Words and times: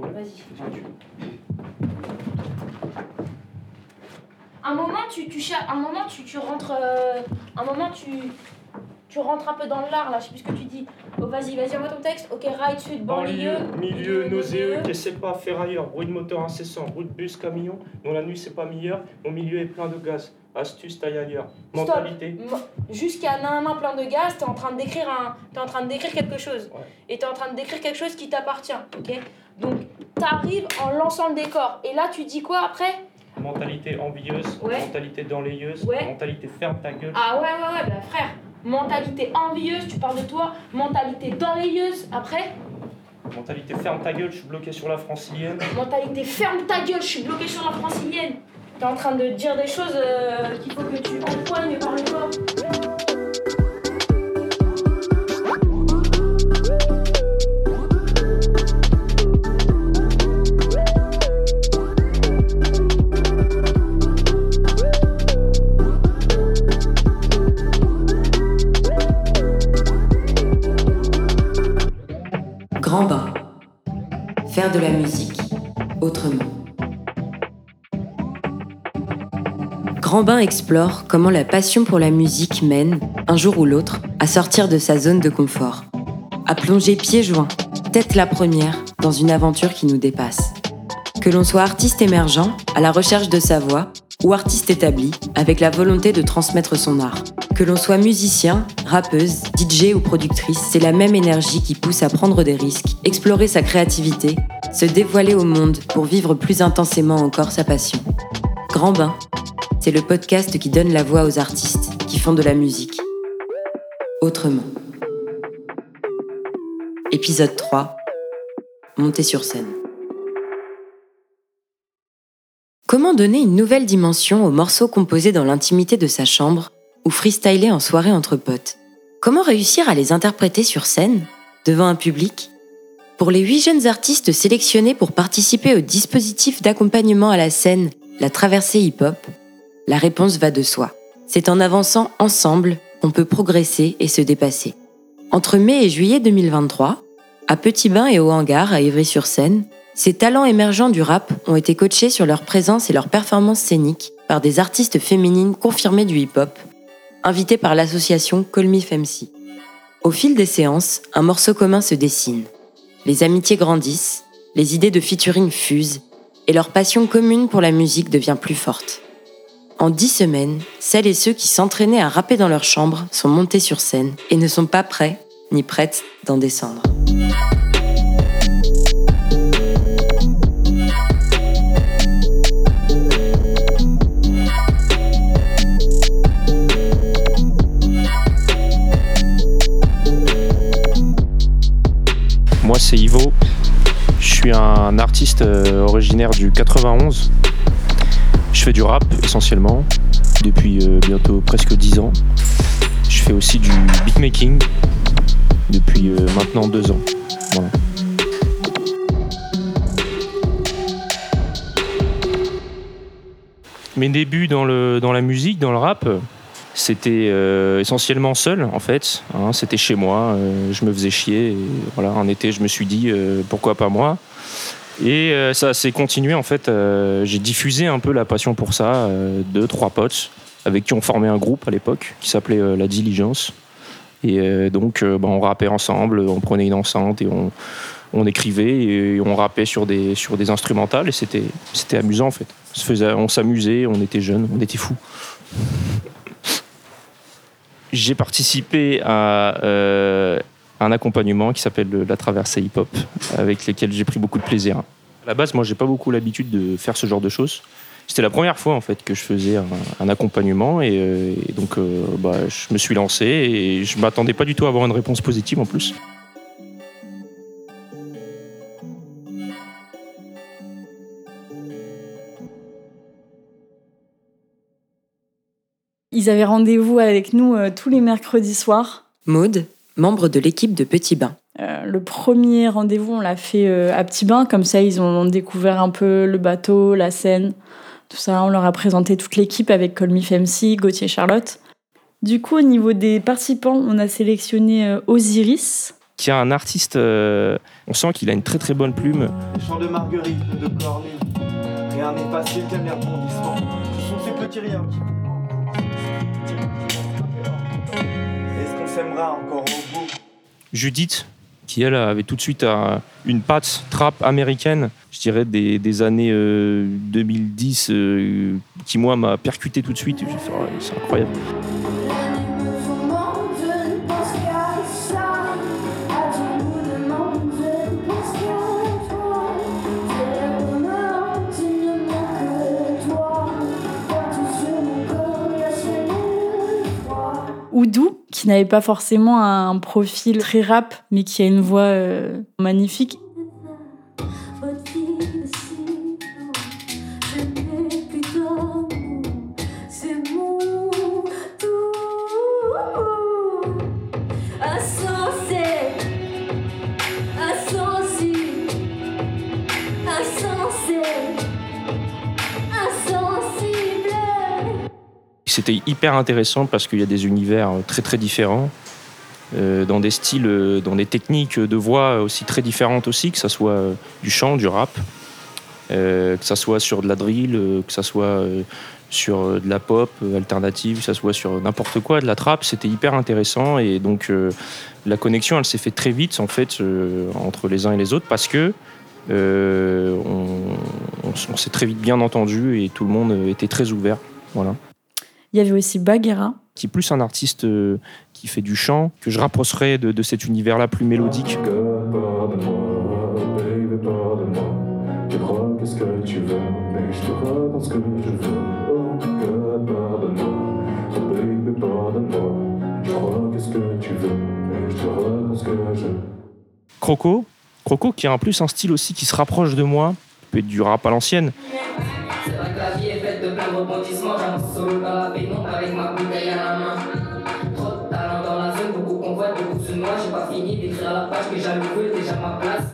problème. 0.00 0.24
Un 4.64 4.74
moment, 4.74 4.98
tu, 5.10 5.28
tu 5.28 5.40
un 5.68 5.74
moment, 5.74 6.06
tu, 6.08 6.24
tu 6.24 6.38
rentres, 6.38 6.72
euh, 6.78 7.22
un 7.56 7.64
moment, 7.64 7.90
tu, 7.90 8.10
tu 9.08 9.18
rentres 9.18 9.48
un 9.48 9.54
peu 9.54 9.66
dans 9.66 9.80
l'art 9.90 10.10
là. 10.10 10.18
Je 10.18 10.24
sais 10.24 10.30
plus 10.30 10.38
ce 10.40 10.44
que 10.44 10.52
tu 10.52 10.64
dis. 10.64 10.86
Oh, 11.20 11.26
vas-y, 11.26 11.56
vas-y, 11.56 11.76
envoie 11.76 11.88
ton 11.88 12.02
texte. 12.02 12.28
Ok, 12.30 12.44
right, 12.44 12.78
sud, 12.78 13.04
banlieue, 13.04 13.54
Banlieue, 13.54 13.76
milieu, 13.80 14.28
nauséeux, 14.28 14.82
que 14.84 14.92
c'est 14.92 15.18
pas 15.20 15.34
ferrailleur, 15.34 15.86
bruit 15.88 16.06
de 16.06 16.12
moteur 16.12 16.40
incessant, 16.40 16.84
bruit 16.86 17.06
de 17.06 17.10
bus, 17.12 17.36
camion, 17.36 17.78
dont 18.04 18.12
la 18.12 18.22
nuit 18.22 18.36
c'est 18.36 18.54
pas 18.54 18.66
meilleur, 18.66 19.00
mon 19.24 19.30
milieu 19.30 19.58
est 19.60 19.66
plein 19.66 19.88
de 19.88 19.96
gaz, 19.96 20.34
astuce, 20.54 21.00
taille 21.00 21.18
ailleurs, 21.18 21.48
mentalité. 21.72 22.36
Jusqu'à 22.90 23.38
nan 23.40 23.64
nan 23.64 23.78
plein 23.78 23.96
de 23.96 24.04
gaz, 24.04 24.36
t'es 24.38 24.44
en 24.44 24.54
train 24.54 24.72
de 24.72 24.76
décrire 24.76 25.08
un, 25.08 25.34
t'es 25.52 25.60
en 25.60 25.66
train 25.66 25.82
de 25.82 25.88
décrire 25.88 26.12
quelque 26.12 26.38
chose. 26.38 26.70
Ouais. 26.74 26.82
Et 27.08 27.18
t'es 27.18 27.26
en 27.26 27.32
train 27.32 27.50
de 27.50 27.56
décrire 27.56 27.80
quelque 27.80 27.96
chose 27.98 28.14
qui 28.14 28.28
t'appartient, 28.28 28.72
ok? 28.98 29.20
Donc, 29.60 29.80
t'arrives 30.14 30.66
en 30.82 30.90
lançant 30.92 31.28
le 31.28 31.34
décor. 31.34 31.80
Et 31.84 31.94
là, 31.94 32.08
tu 32.12 32.24
dis 32.24 32.42
quoi 32.42 32.60
après? 32.66 32.94
Mentalité 33.40 33.98
envieuse, 34.00 34.58
Ouais. 34.62 34.80
mentalité 34.80 35.22
danlayeuse, 35.22 35.84
Ouais. 35.84 36.04
mentalité 36.04 36.48
ferme 36.48 36.76
ta 36.82 36.92
gueule. 36.92 37.12
Ah 37.14 37.36
ouais, 37.36 37.42
ouais, 37.42 37.74
ouais, 37.82 37.88
bah 37.90 38.00
frère. 38.10 38.30
Mentalité 38.64 39.32
envieuse, 39.34 39.86
tu 39.86 39.98
parles 40.00 40.16
de 40.16 40.22
toi. 40.26 40.52
Mentalité 40.72 41.30
danlayeuse, 41.30 42.08
après? 42.12 42.52
Mentalité 43.36 43.74
ferme 43.74 44.00
ta 44.00 44.12
gueule, 44.12 44.32
je 44.32 44.38
suis 44.38 44.48
bloqué 44.48 44.72
sur 44.72 44.88
la 44.88 44.98
francilienne. 44.98 45.58
Mentalité 45.76 46.24
ferme 46.24 46.66
ta 46.66 46.80
gueule, 46.80 47.00
je 47.02 47.06
suis 47.06 47.22
bloqué 47.22 47.46
sur 47.46 47.64
la 47.64 47.72
francilienne. 47.76 48.34
T'es 48.78 48.84
en 48.84 48.94
train 48.94 49.12
de 49.12 49.28
dire 49.30 49.56
des 49.56 49.66
choses 49.66 49.94
euh, 49.96 50.56
qu'il 50.58 50.72
faut 50.72 50.82
que 50.82 50.96
tu 50.96 51.20
empoignes 51.20 51.78
par 51.78 51.92
le 51.92 52.02
corps. 52.10 52.97
De 74.58 74.80
la 74.80 74.90
musique 74.90 75.40
autrement. 76.00 76.44
Grand 80.00 80.24
bain 80.24 80.38
explore 80.38 81.04
comment 81.06 81.30
la 81.30 81.44
passion 81.44 81.84
pour 81.84 82.00
la 82.00 82.10
musique 82.10 82.62
mène, 82.62 82.98
un 83.28 83.36
jour 83.36 83.56
ou 83.58 83.64
l'autre, 83.64 84.00
à 84.18 84.26
sortir 84.26 84.68
de 84.68 84.76
sa 84.76 84.98
zone 84.98 85.20
de 85.20 85.28
confort. 85.28 85.84
À 86.44 86.56
plonger 86.56 86.96
pieds 86.96 87.22
joints, 87.22 87.46
tête 87.92 88.16
la 88.16 88.26
première, 88.26 88.84
dans 89.00 89.12
une 89.12 89.30
aventure 89.30 89.72
qui 89.72 89.86
nous 89.86 89.96
dépasse. 89.96 90.52
Que 91.20 91.30
l'on 91.30 91.44
soit 91.44 91.62
artiste 91.62 92.02
émergent, 92.02 92.50
à 92.74 92.80
la 92.80 92.90
recherche 92.90 93.28
de 93.28 93.38
sa 93.38 93.60
voix, 93.60 93.92
ou 94.24 94.32
artiste 94.32 94.70
établi, 94.70 95.12
avec 95.36 95.60
la 95.60 95.70
volonté 95.70 96.12
de 96.12 96.20
transmettre 96.20 96.76
son 96.76 96.98
art. 96.98 97.22
Que 97.58 97.64
l'on 97.64 97.74
soit 97.74 97.98
musicien, 97.98 98.64
rappeuse, 98.86 99.42
DJ 99.58 99.92
ou 99.92 99.98
productrice, 99.98 100.60
c'est 100.70 100.78
la 100.78 100.92
même 100.92 101.16
énergie 101.16 101.60
qui 101.60 101.74
pousse 101.74 102.04
à 102.04 102.08
prendre 102.08 102.44
des 102.44 102.54
risques, 102.54 102.94
explorer 103.02 103.48
sa 103.48 103.62
créativité, 103.62 104.36
se 104.72 104.84
dévoiler 104.84 105.34
au 105.34 105.42
monde 105.42 105.76
pour 105.88 106.04
vivre 106.04 106.34
plus 106.34 106.62
intensément 106.62 107.16
encore 107.16 107.50
sa 107.50 107.64
passion. 107.64 107.98
Grand 108.68 108.92
Bain, 108.92 109.12
c'est 109.80 109.90
le 109.90 110.02
podcast 110.02 110.56
qui 110.56 110.68
donne 110.68 110.92
la 110.92 111.02
voix 111.02 111.24
aux 111.24 111.40
artistes 111.40 111.90
qui 112.06 112.20
font 112.20 112.32
de 112.32 112.42
la 112.42 112.54
musique. 112.54 113.00
Autrement. 114.20 114.62
Épisode 117.10 117.56
3. 117.56 117.96
Monter 118.98 119.24
sur 119.24 119.42
scène. 119.42 119.66
Comment 122.86 123.14
donner 123.14 123.40
une 123.40 123.56
nouvelle 123.56 123.84
dimension 123.84 124.46
aux 124.46 124.52
morceaux 124.52 124.86
composés 124.86 125.32
dans 125.32 125.44
l'intimité 125.44 125.96
de 125.96 126.06
sa 126.06 126.24
chambre 126.24 126.70
ou 127.08 127.10
freestylés 127.10 127.70
en 127.70 127.80
soirée 127.80 128.12
entre 128.12 128.36
potes 128.36 128.76
Comment 129.22 129.42
réussir 129.42 129.88
à 129.88 129.94
les 129.94 130.12
interpréter 130.12 130.62
sur 130.62 130.84
scène, 130.84 131.24
devant 131.64 131.86
un 131.86 131.94
public? 131.94 132.50
Pour 133.16 133.30
les 133.30 133.40
huit 133.40 133.62
jeunes 133.62 133.86
artistes 133.86 134.30
sélectionnés 134.30 134.94
pour 134.94 135.12
participer 135.12 135.74
au 135.74 135.80
dispositif 135.80 136.60
d'accompagnement 136.60 137.30
à 137.30 137.38
la 137.38 137.48
scène 137.48 137.88
La 138.20 138.28
Traversée 138.28 138.80
Hip 138.80 138.96
Hop, 139.00 139.26
la 139.86 139.96
réponse 139.96 140.36
va 140.36 140.50
de 140.50 140.62
soi. 140.62 140.94
C'est 141.26 141.48
en 141.48 141.60
avançant 141.60 142.10
ensemble 142.18 142.76
qu'on 143.00 143.10
peut 143.10 143.24
progresser 143.24 143.96
et 144.00 144.08
se 144.08 144.20
dépasser. 144.20 144.74
Entre 145.30 145.56
mai 145.56 145.86
et 145.86 145.88
juillet 145.88 146.20
2023, 146.20 147.02
à 147.46 147.56
Petit 147.56 147.88
Bain 147.88 148.06
et 148.06 148.18
au 148.18 148.30
Hangar 148.30 148.74
à 148.74 148.82
Ivry-sur-Seine, 148.82 149.64
ces 149.94 150.12
talents 150.12 150.44
émergents 150.44 150.90
du 150.90 151.00
rap 151.00 151.32
ont 151.46 151.56
été 151.56 151.74
coachés 151.74 152.10
sur 152.10 152.26
leur 152.26 152.42
présence 152.42 152.90
et 152.90 152.92
leur 152.92 153.08
performance 153.08 153.60
scénique 153.60 154.12
par 154.28 154.42
des 154.42 154.60
artistes 154.60 154.98
féminines 154.98 155.54
confirmées 155.56 156.04
du 156.04 156.18
hip-hop, 156.18 156.58
invitées 157.24 157.56
par 157.56 157.74
l'association 157.74 158.44
Call. 158.44 158.70
Au 160.02 160.10
fil 160.10 160.34
des 160.34 160.46
séances, 160.46 161.02
un 161.14 161.22
morceau 161.22 161.54
commun 161.54 161.80
se 161.80 161.94
dessine. 161.94 162.44
Les 163.06 163.22
amitiés 163.22 163.56
grandissent, 163.56 164.24
les 164.54 164.74
idées 164.74 164.90
de 164.90 165.00
featuring 165.00 165.50
fusent, 165.50 166.00
et 166.46 166.52
leur 166.52 166.70
passion 166.70 167.06
commune 167.06 167.48
pour 167.48 167.60
la 167.60 167.72
musique 167.72 168.10
devient 168.10 168.36
plus 168.40 168.54
forte. 168.54 169.02
En 169.78 169.90
dix 169.90 170.08
semaines, 170.08 170.60
celles 170.80 171.06
et 171.06 171.14
ceux 171.14 171.32
qui 171.32 171.46
s'entraînaient 171.46 172.00
à 172.00 172.08
rapper 172.08 172.36
dans 172.36 172.48
leur 172.48 172.64
chambre 172.64 173.06
sont 173.12 173.28
montés 173.28 173.60
sur 173.60 173.80
scène 173.80 174.14
et 174.30 174.36
ne 174.36 174.48
sont 174.48 174.66
pas 174.66 174.82
prêts 174.82 175.20
ni 175.52 175.62
prêtes 175.62 176.02
d'en 176.24 176.36
descendre. 176.36 176.82
Moi 192.68 192.78
c'est 192.78 192.98
Ivo, 192.98 193.32
je 194.20 194.26
suis 194.30 194.52
un 194.52 194.98
artiste 194.98 195.40
euh, 195.40 195.86
originaire 195.86 196.28
du 196.28 196.52
91. 196.52 197.30
Je 198.52 198.62
fais 198.62 198.74
du 198.74 198.82
rap 198.82 199.04
essentiellement 199.24 199.86
depuis 200.44 200.86
euh, 200.86 201.00
bientôt 201.00 201.40
presque 201.40 201.72
10 201.72 201.98
ans. 201.98 202.12
Je 203.08 203.22
fais 203.22 203.32
aussi 203.32 203.58
du 203.58 203.70
beatmaking 204.04 204.62
depuis 205.70 206.10
euh, 206.10 206.26
maintenant 206.36 206.68
2 206.68 206.90
ans. 206.90 207.00
Mes 213.96 214.10
débuts 214.10 214.46
dans 214.46 214.66
la 214.66 215.20
musique, 215.22 215.58
dans 215.58 215.72
le 215.72 215.78
rap, 215.78 216.06
c'était 216.88 217.28
euh, 217.28 217.80
essentiellement 217.80 218.34
seul 218.34 218.64
en 218.64 218.78
fait. 218.78 219.22
hein, 219.34 219.52
c'était 219.52 219.76
chez 219.76 219.94
moi, 219.94 220.32
euh, 220.32 220.72
je 220.72 220.86
me 220.86 220.92
faisais 220.92 221.10
chier. 221.10 221.54
Voilà, 221.96 222.12
un 222.12 222.28
été, 222.28 222.50
je 222.50 222.62
me 222.62 222.68
suis 222.68 222.86
dit 222.86 223.10
euh, 223.10 223.42
pourquoi 223.46 223.74
pas 223.74 223.90
moi. 223.90 224.16
Et 225.04 225.32
ça 225.52 225.74
s'est 225.74 225.92
continué 225.92 226.34
en 226.34 226.42
fait. 226.42 226.68
J'ai 227.22 227.38
diffusé 227.38 227.86
un 227.86 228.00
peu 228.00 228.10
la 228.10 228.24
passion 228.24 228.54
pour 228.54 228.74
ça. 228.74 229.08
deux, 229.52 229.68
trois 229.68 229.90
potes 229.90 230.30
avec 230.64 230.86
qui 230.86 230.92
on 230.92 231.00
formait 231.00 231.28
un 231.28 231.36
groupe 231.36 231.68
à 231.68 231.70
l'époque 231.70 232.16
qui 232.20 232.28
s'appelait 232.28 232.76
La 232.76 232.88
Diligence. 232.88 233.52
Et 234.24 234.70
donc, 234.70 235.04
bah, 235.04 235.28
on 235.28 235.38
rappait 235.38 235.68
ensemble, 235.68 236.18
on 236.18 236.40
prenait 236.40 236.66
une 236.66 236.74
enceinte 236.74 237.22
et 237.22 237.28
on, 237.28 237.52
on 238.12 238.26
écrivait 238.26 238.82
et 238.82 239.20
on 239.20 239.36
rappait 239.36 239.66
sur 239.66 239.86
des, 239.86 240.16
sur 240.16 240.36
des 240.36 240.50
instrumentales 240.50 241.08
et 241.08 241.12
c'était 241.12 241.44
amusant 241.96 242.26
en 242.26 242.32
fait. 242.32 242.48
On 243.16 243.28
s'amusait, 243.28 243.86
on 243.86 244.02
était 244.02 244.20
jeunes, 244.20 244.48
on 244.52 244.60
était 244.60 244.78
fous. 244.78 244.96
J'ai 247.92 248.14
participé 248.14 249.00
à 249.02 249.62
euh, 249.64 250.38
un 250.80 250.92
accompagnement 250.92 251.52
qui 251.52 251.62
s'appelle 251.62 251.88
la 252.08 252.16
traversée 252.16 252.60
hip-hop, 252.60 252.88
avec 253.36 253.66
lesquels 253.66 253.92
j'ai 253.92 254.04
pris 254.04 254.18
beaucoup 254.18 254.38
de 254.38 254.44
plaisir. 254.44 254.78
À 254.78 255.28
la 255.28 255.34
base, 255.34 255.54
moi, 255.54 255.64
j'ai 255.64 255.74
pas 255.74 255.86
beaucoup 255.86 256.10
l'habitude 256.10 256.50
de 256.50 256.76
faire 256.76 256.96
ce 256.96 257.06
genre 257.06 257.20
de 257.20 257.28
choses. 257.28 257.62
C'était 258.08 258.22
la 258.22 258.30
première 258.30 258.58
fois 258.58 258.74
en 258.74 258.80
fait 258.80 259.04
que 259.04 259.14
je 259.14 259.20
faisais 259.20 259.58
un, 260.00 260.08
accompagnement 260.08 260.80
et, 260.80 260.92
euh, 260.92 261.34
donc 261.54 261.76
euh, 261.76 262.04
bah, 262.18 262.48
je 262.48 262.72
me 262.72 262.78
suis 262.78 262.94
lancé 262.94 263.26
et 263.26 263.84
je 263.84 263.98
m'attendais 263.98 264.32
pas 264.32 264.46
du 264.46 264.54
tout 264.54 264.64
à 264.64 264.68
avoir 264.68 264.86
une 264.86 264.92
réponse 264.92 265.20
positive 265.20 265.60
en 265.60 265.66
plus. 265.66 265.94
Ils 276.18 276.28
avaient 276.30 276.44
rendez-vous 276.44 276.98
avec 276.98 277.32
nous 277.32 277.54
euh, 277.54 277.70
tous 277.70 277.90
les 277.90 278.00
mercredis 278.00 278.56
soirs. 278.56 279.04
Maude, 279.26 279.66
membre 279.96 280.26
de 280.26 280.40
l'équipe 280.40 280.74
de 280.74 280.82
Petit 280.82 281.14
Bain. 281.14 281.36
Euh, 281.60 281.84
le 281.84 282.02
premier 282.02 282.68
rendez-vous, 282.68 283.12
on 283.12 283.20
l'a 283.20 283.36
fait 283.36 283.68
euh, 283.68 283.96
à 283.96 284.02
Petit 284.02 284.24
Bain, 284.24 284.44
comme 284.44 284.64
ça 284.64 284.82
ils 284.82 285.00
ont 285.00 285.26
découvert 285.26 285.80
un 285.80 285.90
peu 285.90 286.26
le 286.26 286.38
bateau, 286.38 286.96
la 286.96 287.12
scène, 287.12 287.52
tout 288.08 288.16
ça. 288.16 288.42
On 288.42 288.48
leur 288.48 288.64
a 288.64 288.72
présenté 288.72 289.16
toute 289.16 289.36
l'équipe 289.36 289.70
avec 289.70 289.94
Colmy 289.94 290.24
Femsi, 290.24 290.74
Gauthier 290.74 291.06
Charlotte. 291.06 291.60
Du 292.22 292.40
coup, 292.40 292.56
au 292.56 292.62
niveau 292.62 292.94
des 292.94 293.20
participants, 293.20 293.76
on 293.76 293.96
a 294.00 294.08
sélectionné 294.08 294.88
euh, 294.88 295.00
Osiris, 295.06 295.94
qui 296.16 296.30
est 296.30 296.32
un 296.32 296.50
artiste. 296.50 296.96
euh, 296.96 297.58
on 297.86 297.94
sent 297.94 298.12
qu'il 298.12 298.28
a 298.28 298.32
une 298.32 298.42
très 298.42 298.58
très 298.58 298.74
bonne 298.74 298.92
plume. 298.92 299.28
Chant 299.68 299.78
de 299.78 299.86
marguerite 299.86 300.36
de 300.60 300.66
cornée. 300.82 301.10
Rien 301.92 302.10
n'est 302.10 302.28
facile, 302.32 302.64
t'aimes 302.68 302.86
les 302.86 302.90
rebondissements. 302.90 303.54
Ce 303.94 304.08
sont 304.08 304.24
ces 304.24 304.32
petits 304.32 304.58
riens 304.58 304.84
qui. 304.90 304.98
Judith, 310.72 311.26
qui 311.66 311.82
elle 311.82 311.94
avait 311.94 312.22
tout 312.22 312.36
de 312.36 312.40
suite 312.40 312.62
un- 312.64 313.00
une 313.26 313.40
patte 313.40 313.84
trap 313.90 314.22
américaine, 314.22 314.90
je 315.10 315.20
dirais 315.20 315.44
des, 315.44 316.02
années 316.02 316.30
euh, 316.30 316.86
2010, 316.88 317.90
euh, 317.90 318.56
qui 318.86 318.98
moi 318.98 319.16
m'a 319.16 319.36
percuté 319.36 319.82
tout 319.82 319.92
de 319.92 319.98
suite. 319.98 320.22
Ouais, 320.22 320.28
c'est 320.80 320.96
incroyable. 320.96 321.30
Oudou, 337.78 338.24
qui 338.32 338.48
n'avait 338.48 338.64
pas 338.64 338.80
forcément 338.80 339.40
un 339.40 339.78
profil 339.78 340.38
très 340.38 340.62
rap, 340.62 340.96
mais 341.12 341.22
qui 341.22 341.42
a 341.42 341.46
une 341.46 341.60
voix 341.60 341.82
euh, 341.82 342.42
magnifique. 342.58 343.20
C'était 365.58 365.82
hyper 365.88 366.14
intéressant 366.14 366.66
parce 366.66 366.86
qu'il 366.86 367.00
y 367.00 367.02
a 367.02 367.06
des 367.06 367.26
univers 367.26 367.72
très 367.88 368.00
très 368.00 368.16
différents, 368.16 368.70
euh, 369.56 369.84
dans 369.84 369.98
des 369.98 370.12
styles, 370.12 370.46
euh, 370.46 370.80
dans 370.80 370.94
des 370.94 371.04
techniques 371.04 371.58
de 371.58 371.74
voix 371.74 372.22
aussi 372.22 372.44
très 372.44 372.62
différentes 372.62 373.08
aussi, 373.08 373.32
que 373.32 373.38
ça 373.38 373.48
soit 373.48 373.72
euh, 373.72 373.94
du 374.22 374.30
chant, 374.30 374.56
du 374.56 374.68
rap, 374.68 374.96
euh, 375.90 376.36
que 376.36 376.44
ça 376.44 376.54
soit 376.54 376.78
sur 376.78 377.02
de 377.02 377.08
la 377.08 377.16
drill, 377.16 377.56
euh, 377.56 377.82
que 377.82 377.92
ça 377.92 378.04
soit 378.04 378.24
euh, 378.24 378.62
sur 379.10 379.40
euh, 379.40 379.58
de 379.58 379.68
la 379.68 379.80
pop 379.80 380.12
euh, 380.22 380.36
alternative, 380.36 380.98
que 380.98 381.04
ça 381.04 381.12
soit 381.12 381.32
sur 381.32 381.60
n'importe 381.60 381.98
quoi, 381.98 382.20
de 382.20 382.26
la 382.26 382.36
trap, 382.36 382.62
c'était 382.62 382.86
hyper 382.86 383.14
intéressant 383.14 383.78
et 383.78 383.98
donc 383.98 384.30
euh, 384.30 384.52
la 385.06 385.16
connexion 385.16 385.58
elle 385.58 385.64
s'est 385.64 385.76
faite 385.76 385.96
très 385.96 386.12
vite 386.12 386.38
en 386.38 386.46
fait 386.46 386.80
euh, 386.80 387.32
entre 387.34 387.66
les 387.66 387.84
uns 387.84 387.90
et 387.90 387.96
les 387.96 388.12
autres 388.12 388.26
parce 388.28 388.46
que 388.46 388.72
euh, 389.28 390.16
on, 390.24 391.32
on 391.52 391.56
s'est 391.56 391.70
très 391.70 391.86
vite 391.86 391.98
bien 391.98 392.20
entendu 392.20 392.80
et 392.80 392.90
tout 392.90 393.04
le 393.04 393.10
monde 393.10 393.32
euh, 393.32 393.50
était 393.50 393.66
très 393.66 393.90
ouvert. 393.90 394.18
Voilà 394.54 394.76
Il 395.52 395.58
y 395.58 395.60
avait 395.60 395.72
aussi 395.72 395.98
Bagheera. 395.98 396.54
qui 396.74 396.86
est 396.86 396.90
plus 396.90 397.10
un 397.10 397.20
artiste 397.20 397.64
euh, 397.64 397.98
qui 398.34 398.46
fait 398.48 398.60
du 398.60 398.76
chant, 398.76 399.10
que 399.20 399.30
je 399.30 399.38
rapprocherais 399.38 399.98
de, 399.98 400.12
de 400.12 400.22
cet 400.22 400.44
univers-là 400.44 400.88
plus 400.88 401.04
mélodique. 401.04 401.58
Croco, 417.00 417.44
Croco 417.84 418.12
qui 418.12 418.26
a 418.26 418.32
en 418.32 418.38
plus 418.38 418.60
un 418.60 418.68
style 418.68 418.92
aussi 418.92 419.14
qui 419.14 419.24
se 419.24 419.34
rapproche 419.34 419.74
de 419.74 419.82
moi, 419.82 420.14
peut 420.50 420.58
être 420.58 420.66
du 420.66 420.82
rap 420.82 421.04
à 421.06 421.10
l'ancienne. 421.10 421.52
La 422.88 422.96
vie 422.96 423.08
est 423.08 423.18
faite 423.20 423.42
de 423.42 423.50
plein 423.50 423.70
de 423.70 423.76
rebondissements. 423.76 424.38
J'avance 424.38 424.74
solo 424.74 425.00
dans 425.00 425.14
la 425.14 425.30
pénombre 425.30 425.68
avec 425.76 425.94
ma 425.94 426.12
bouteille 426.12 426.48
à 426.48 426.56
la 426.56 426.78
main. 426.78 426.94
Trop 427.76 428.04
de 428.04 428.10
talent 428.10 428.42
dans 428.42 428.58
la 428.58 428.72
zone, 428.72 428.92
beaucoup 428.96 429.18
convoitent, 429.18 429.58
beaucoup 429.62 429.84
se 429.84 429.92
noient. 429.92 430.16
J'ai 430.24 430.32
pas 430.32 430.48
fini 430.50 430.76
d'écrire 430.78 431.12
la 431.12 431.20
page, 431.26 431.44
mais 431.52 431.60
j'avoue 431.60 432.16
déjà 432.16 432.36
ma 432.36 432.58
place. 432.58 432.84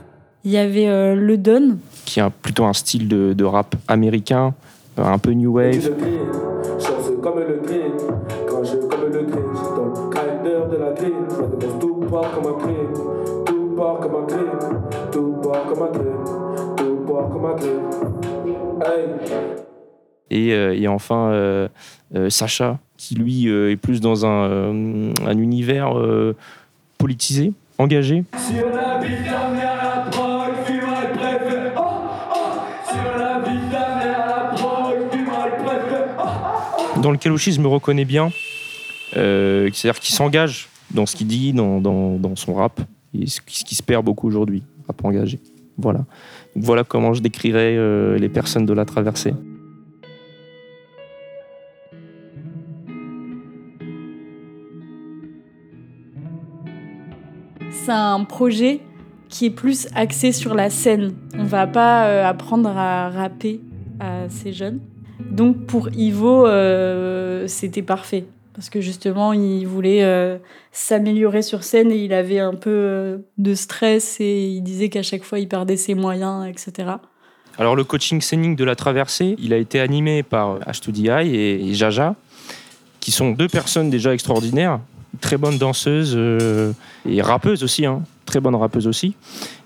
Il 0.43 0.51
y 0.51 0.57
avait 0.57 0.89
euh, 0.89 1.15
Le 1.15 1.37
Don. 1.37 1.77
qui 2.05 2.19
a 2.19 2.29
plutôt 2.31 2.65
un 2.65 2.73
style 2.73 3.07
de, 3.07 3.35
de 3.35 3.45
rap 3.45 3.77
américain, 3.87 4.53
euh, 4.99 5.05
un 5.05 5.19
peu 5.19 5.31
new 5.31 5.53
wave. 5.53 5.89
le 5.89 5.95
green, 5.95 6.33
chanceux 6.81 7.17
comme 7.23 7.39
le 7.39 7.61
green, 7.65 7.93
courageux 8.49 8.81
comme 8.91 9.13
le 9.13 9.23
green, 9.23 9.45
dans 9.77 9.85
le 9.87 10.13
calder 10.13 10.77
de 10.77 10.77
la 10.77 10.91
green, 10.91 11.13
je 11.31 11.37
demande 11.37 11.81
tout 11.81 11.95
part 12.11 12.33
comme 12.33 12.47
un 12.53 12.59
crime, 12.59 13.45
tout 13.47 13.75
part 13.77 14.01
comme 14.01 14.17
un 14.17 14.27
crime, 14.27 14.81
tout 15.13 15.35
part 15.41 15.65
comme 15.67 15.83
un 15.85 15.93
crime, 15.93 16.75
tout 16.77 17.13
part 17.13 17.29
comme 17.31 17.45
un 17.47 17.55
crime. 17.55 17.81
Hey. 18.85 19.64
Et, 20.31 20.53
euh, 20.53 20.75
et 20.75 20.89
enfin 20.89 21.31
euh, 21.31 21.69
euh, 22.15 22.31
Sacha, 22.31 22.79
qui 22.97 23.15
lui 23.15 23.47
est 23.49 23.77
plus 23.77 24.01
dans 24.01 24.25
un, 24.25 25.13
un 25.27 25.39
univers 25.39 25.93
politisé, 26.99 27.53
engagé. 27.79 28.25
La 28.35 30.09
drogue, 30.11 30.55
fumerai 30.65 31.13
préfet. 31.13 31.73
Oh, 31.77 31.81
oh. 32.35 32.39
La 33.19 33.41
drogue, 34.57 35.11
préfet. 35.65 36.05
Oh. 36.19 37.01
dans 37.01 37.11
lequel 37.11 37.33
aussi 37.33 37.53
je 37.53 37.61
me 37.61 37.67
reconnais 37.69 38.05
bien. 38.05 38.31
Euh, 39.17 39.69
C'est-à-dire 39.73 40.01
qu'il 40.01 40.15
s'engage 40.15 40.69
dans 40.93 41.07
ce 41.07 41.17
qu'il 41.17 41.27
dit, 41.27 41.53
dans, 41.53 41.81
dans- 41.81 42.17
dans 42.17 42.37
son 42.37 42.55
rap, 42.55 42.81
et 43.19 43.27
ce 43.27 43.41
qui, 43.41 43.59
ce 43.59 43.65
qui 43.65 43.75
se 43.75 43.83
perd 43.83 44.05
beaucoup 44.05 44.27
aujourd'hui, 44.29 44.63
rap 44.87 45.05
engagé. 45.05 45.41
Voilà. 45.77 46.01
Donc 46.55 46.65
voilà 46.65 46.85
comment 46.85 47.13
je 47.13 47.21
décrirais 47.23 47.75
euh, 47.77 48.17
les 48.19 48.29
personnes 48.29 48.65
de 48.67 48.73
la 48.73 48.85
traversée. 48.85 49.35
C'est 57.85 57.93
un 57.93 58.25
projet 58.25 58.81
qui 59.29 59.45
est 59.45 59.51
plus 59.51 59.89
axé 59.95 60.33
sur 60.33 60.55
la 60.55 60.71
scène. 60.71 61.13
On 61.39 61.45
va 61.45 61.67
pas 61.67 62.07
euh, 62.07 62.27
apprendre 62.27 62.71
à 62.71 63.11
rapper 63.11 63.61
à 64.01 64.31
ces 64.31 64.55
jeunes. 64.55 64.81
Donc 65.21 65.67
pour 65.67 65.91
Ivo, 65.93 66.47
euh, 66.47 67.47
c'était 67.47 67.83
parfait. 67.83 68.25
Parce 68.55 68.71
que 68.71 68.81
justement, 68.81 69.35
il 69.35 69.67
voulait 69.67 70.03
euh, 70.03 70.39
s'améliorer 70.73 71.43
sur 71.43 71.63
scène 71.63 71.93
et 71.93 71.99
il 71.99 72.15
avait 72.15 72.39
un 72.39 72.55
peu 72.55 73.23
de 73.37 73.55
stress 73.55 74.19
et 74.19 74.49
il 74.49 74.63
disait 74.63 74.89
qu'à 74.89 75.03
chaque 75.03 75.23
fois, 75.23 75.39
il 75.39 75.47
perdait 75.47 75.77
ses 75.77 75.95
moyens, 75.95 76.47
etc. 76.49 76.93
Alors 77.59 77.77
le 77.77 77.85
coaching 77.85 78.23
scénique 78.23 78.57
de 78.57 78.65
la 78.65 78.77
traversée, 78.77 79.37
il 79.39 79.53
a 79.53 79.59
été 79.59 79.79
animé 79.79 80.23
par 80.23 80.59
H2DI 80.61 81.27
et, 81.27 81.69
et 81.69 81.75
Jaja, 81.75 82.15
qui 83.01 83.11
sont 83.11 83.33
deux 83.33 83.49
personnes 83.49 83.91
déjà 83.91 84.15
extraordinaires, 84.15 84.81
très 85.21 85.37
bonnes 85.37 85.59
danseuses 85.59 86.15
euh, 86.17 86.73
et 87.09 87.23
rappeuses 87.23 87.63
aussi, 87.63 87.87
hein, 87.87 88.03
très 88.27 88.41
bonnes 88.41 88.55
rappeuses 88.55 88.87
aussi. 88.87 89.15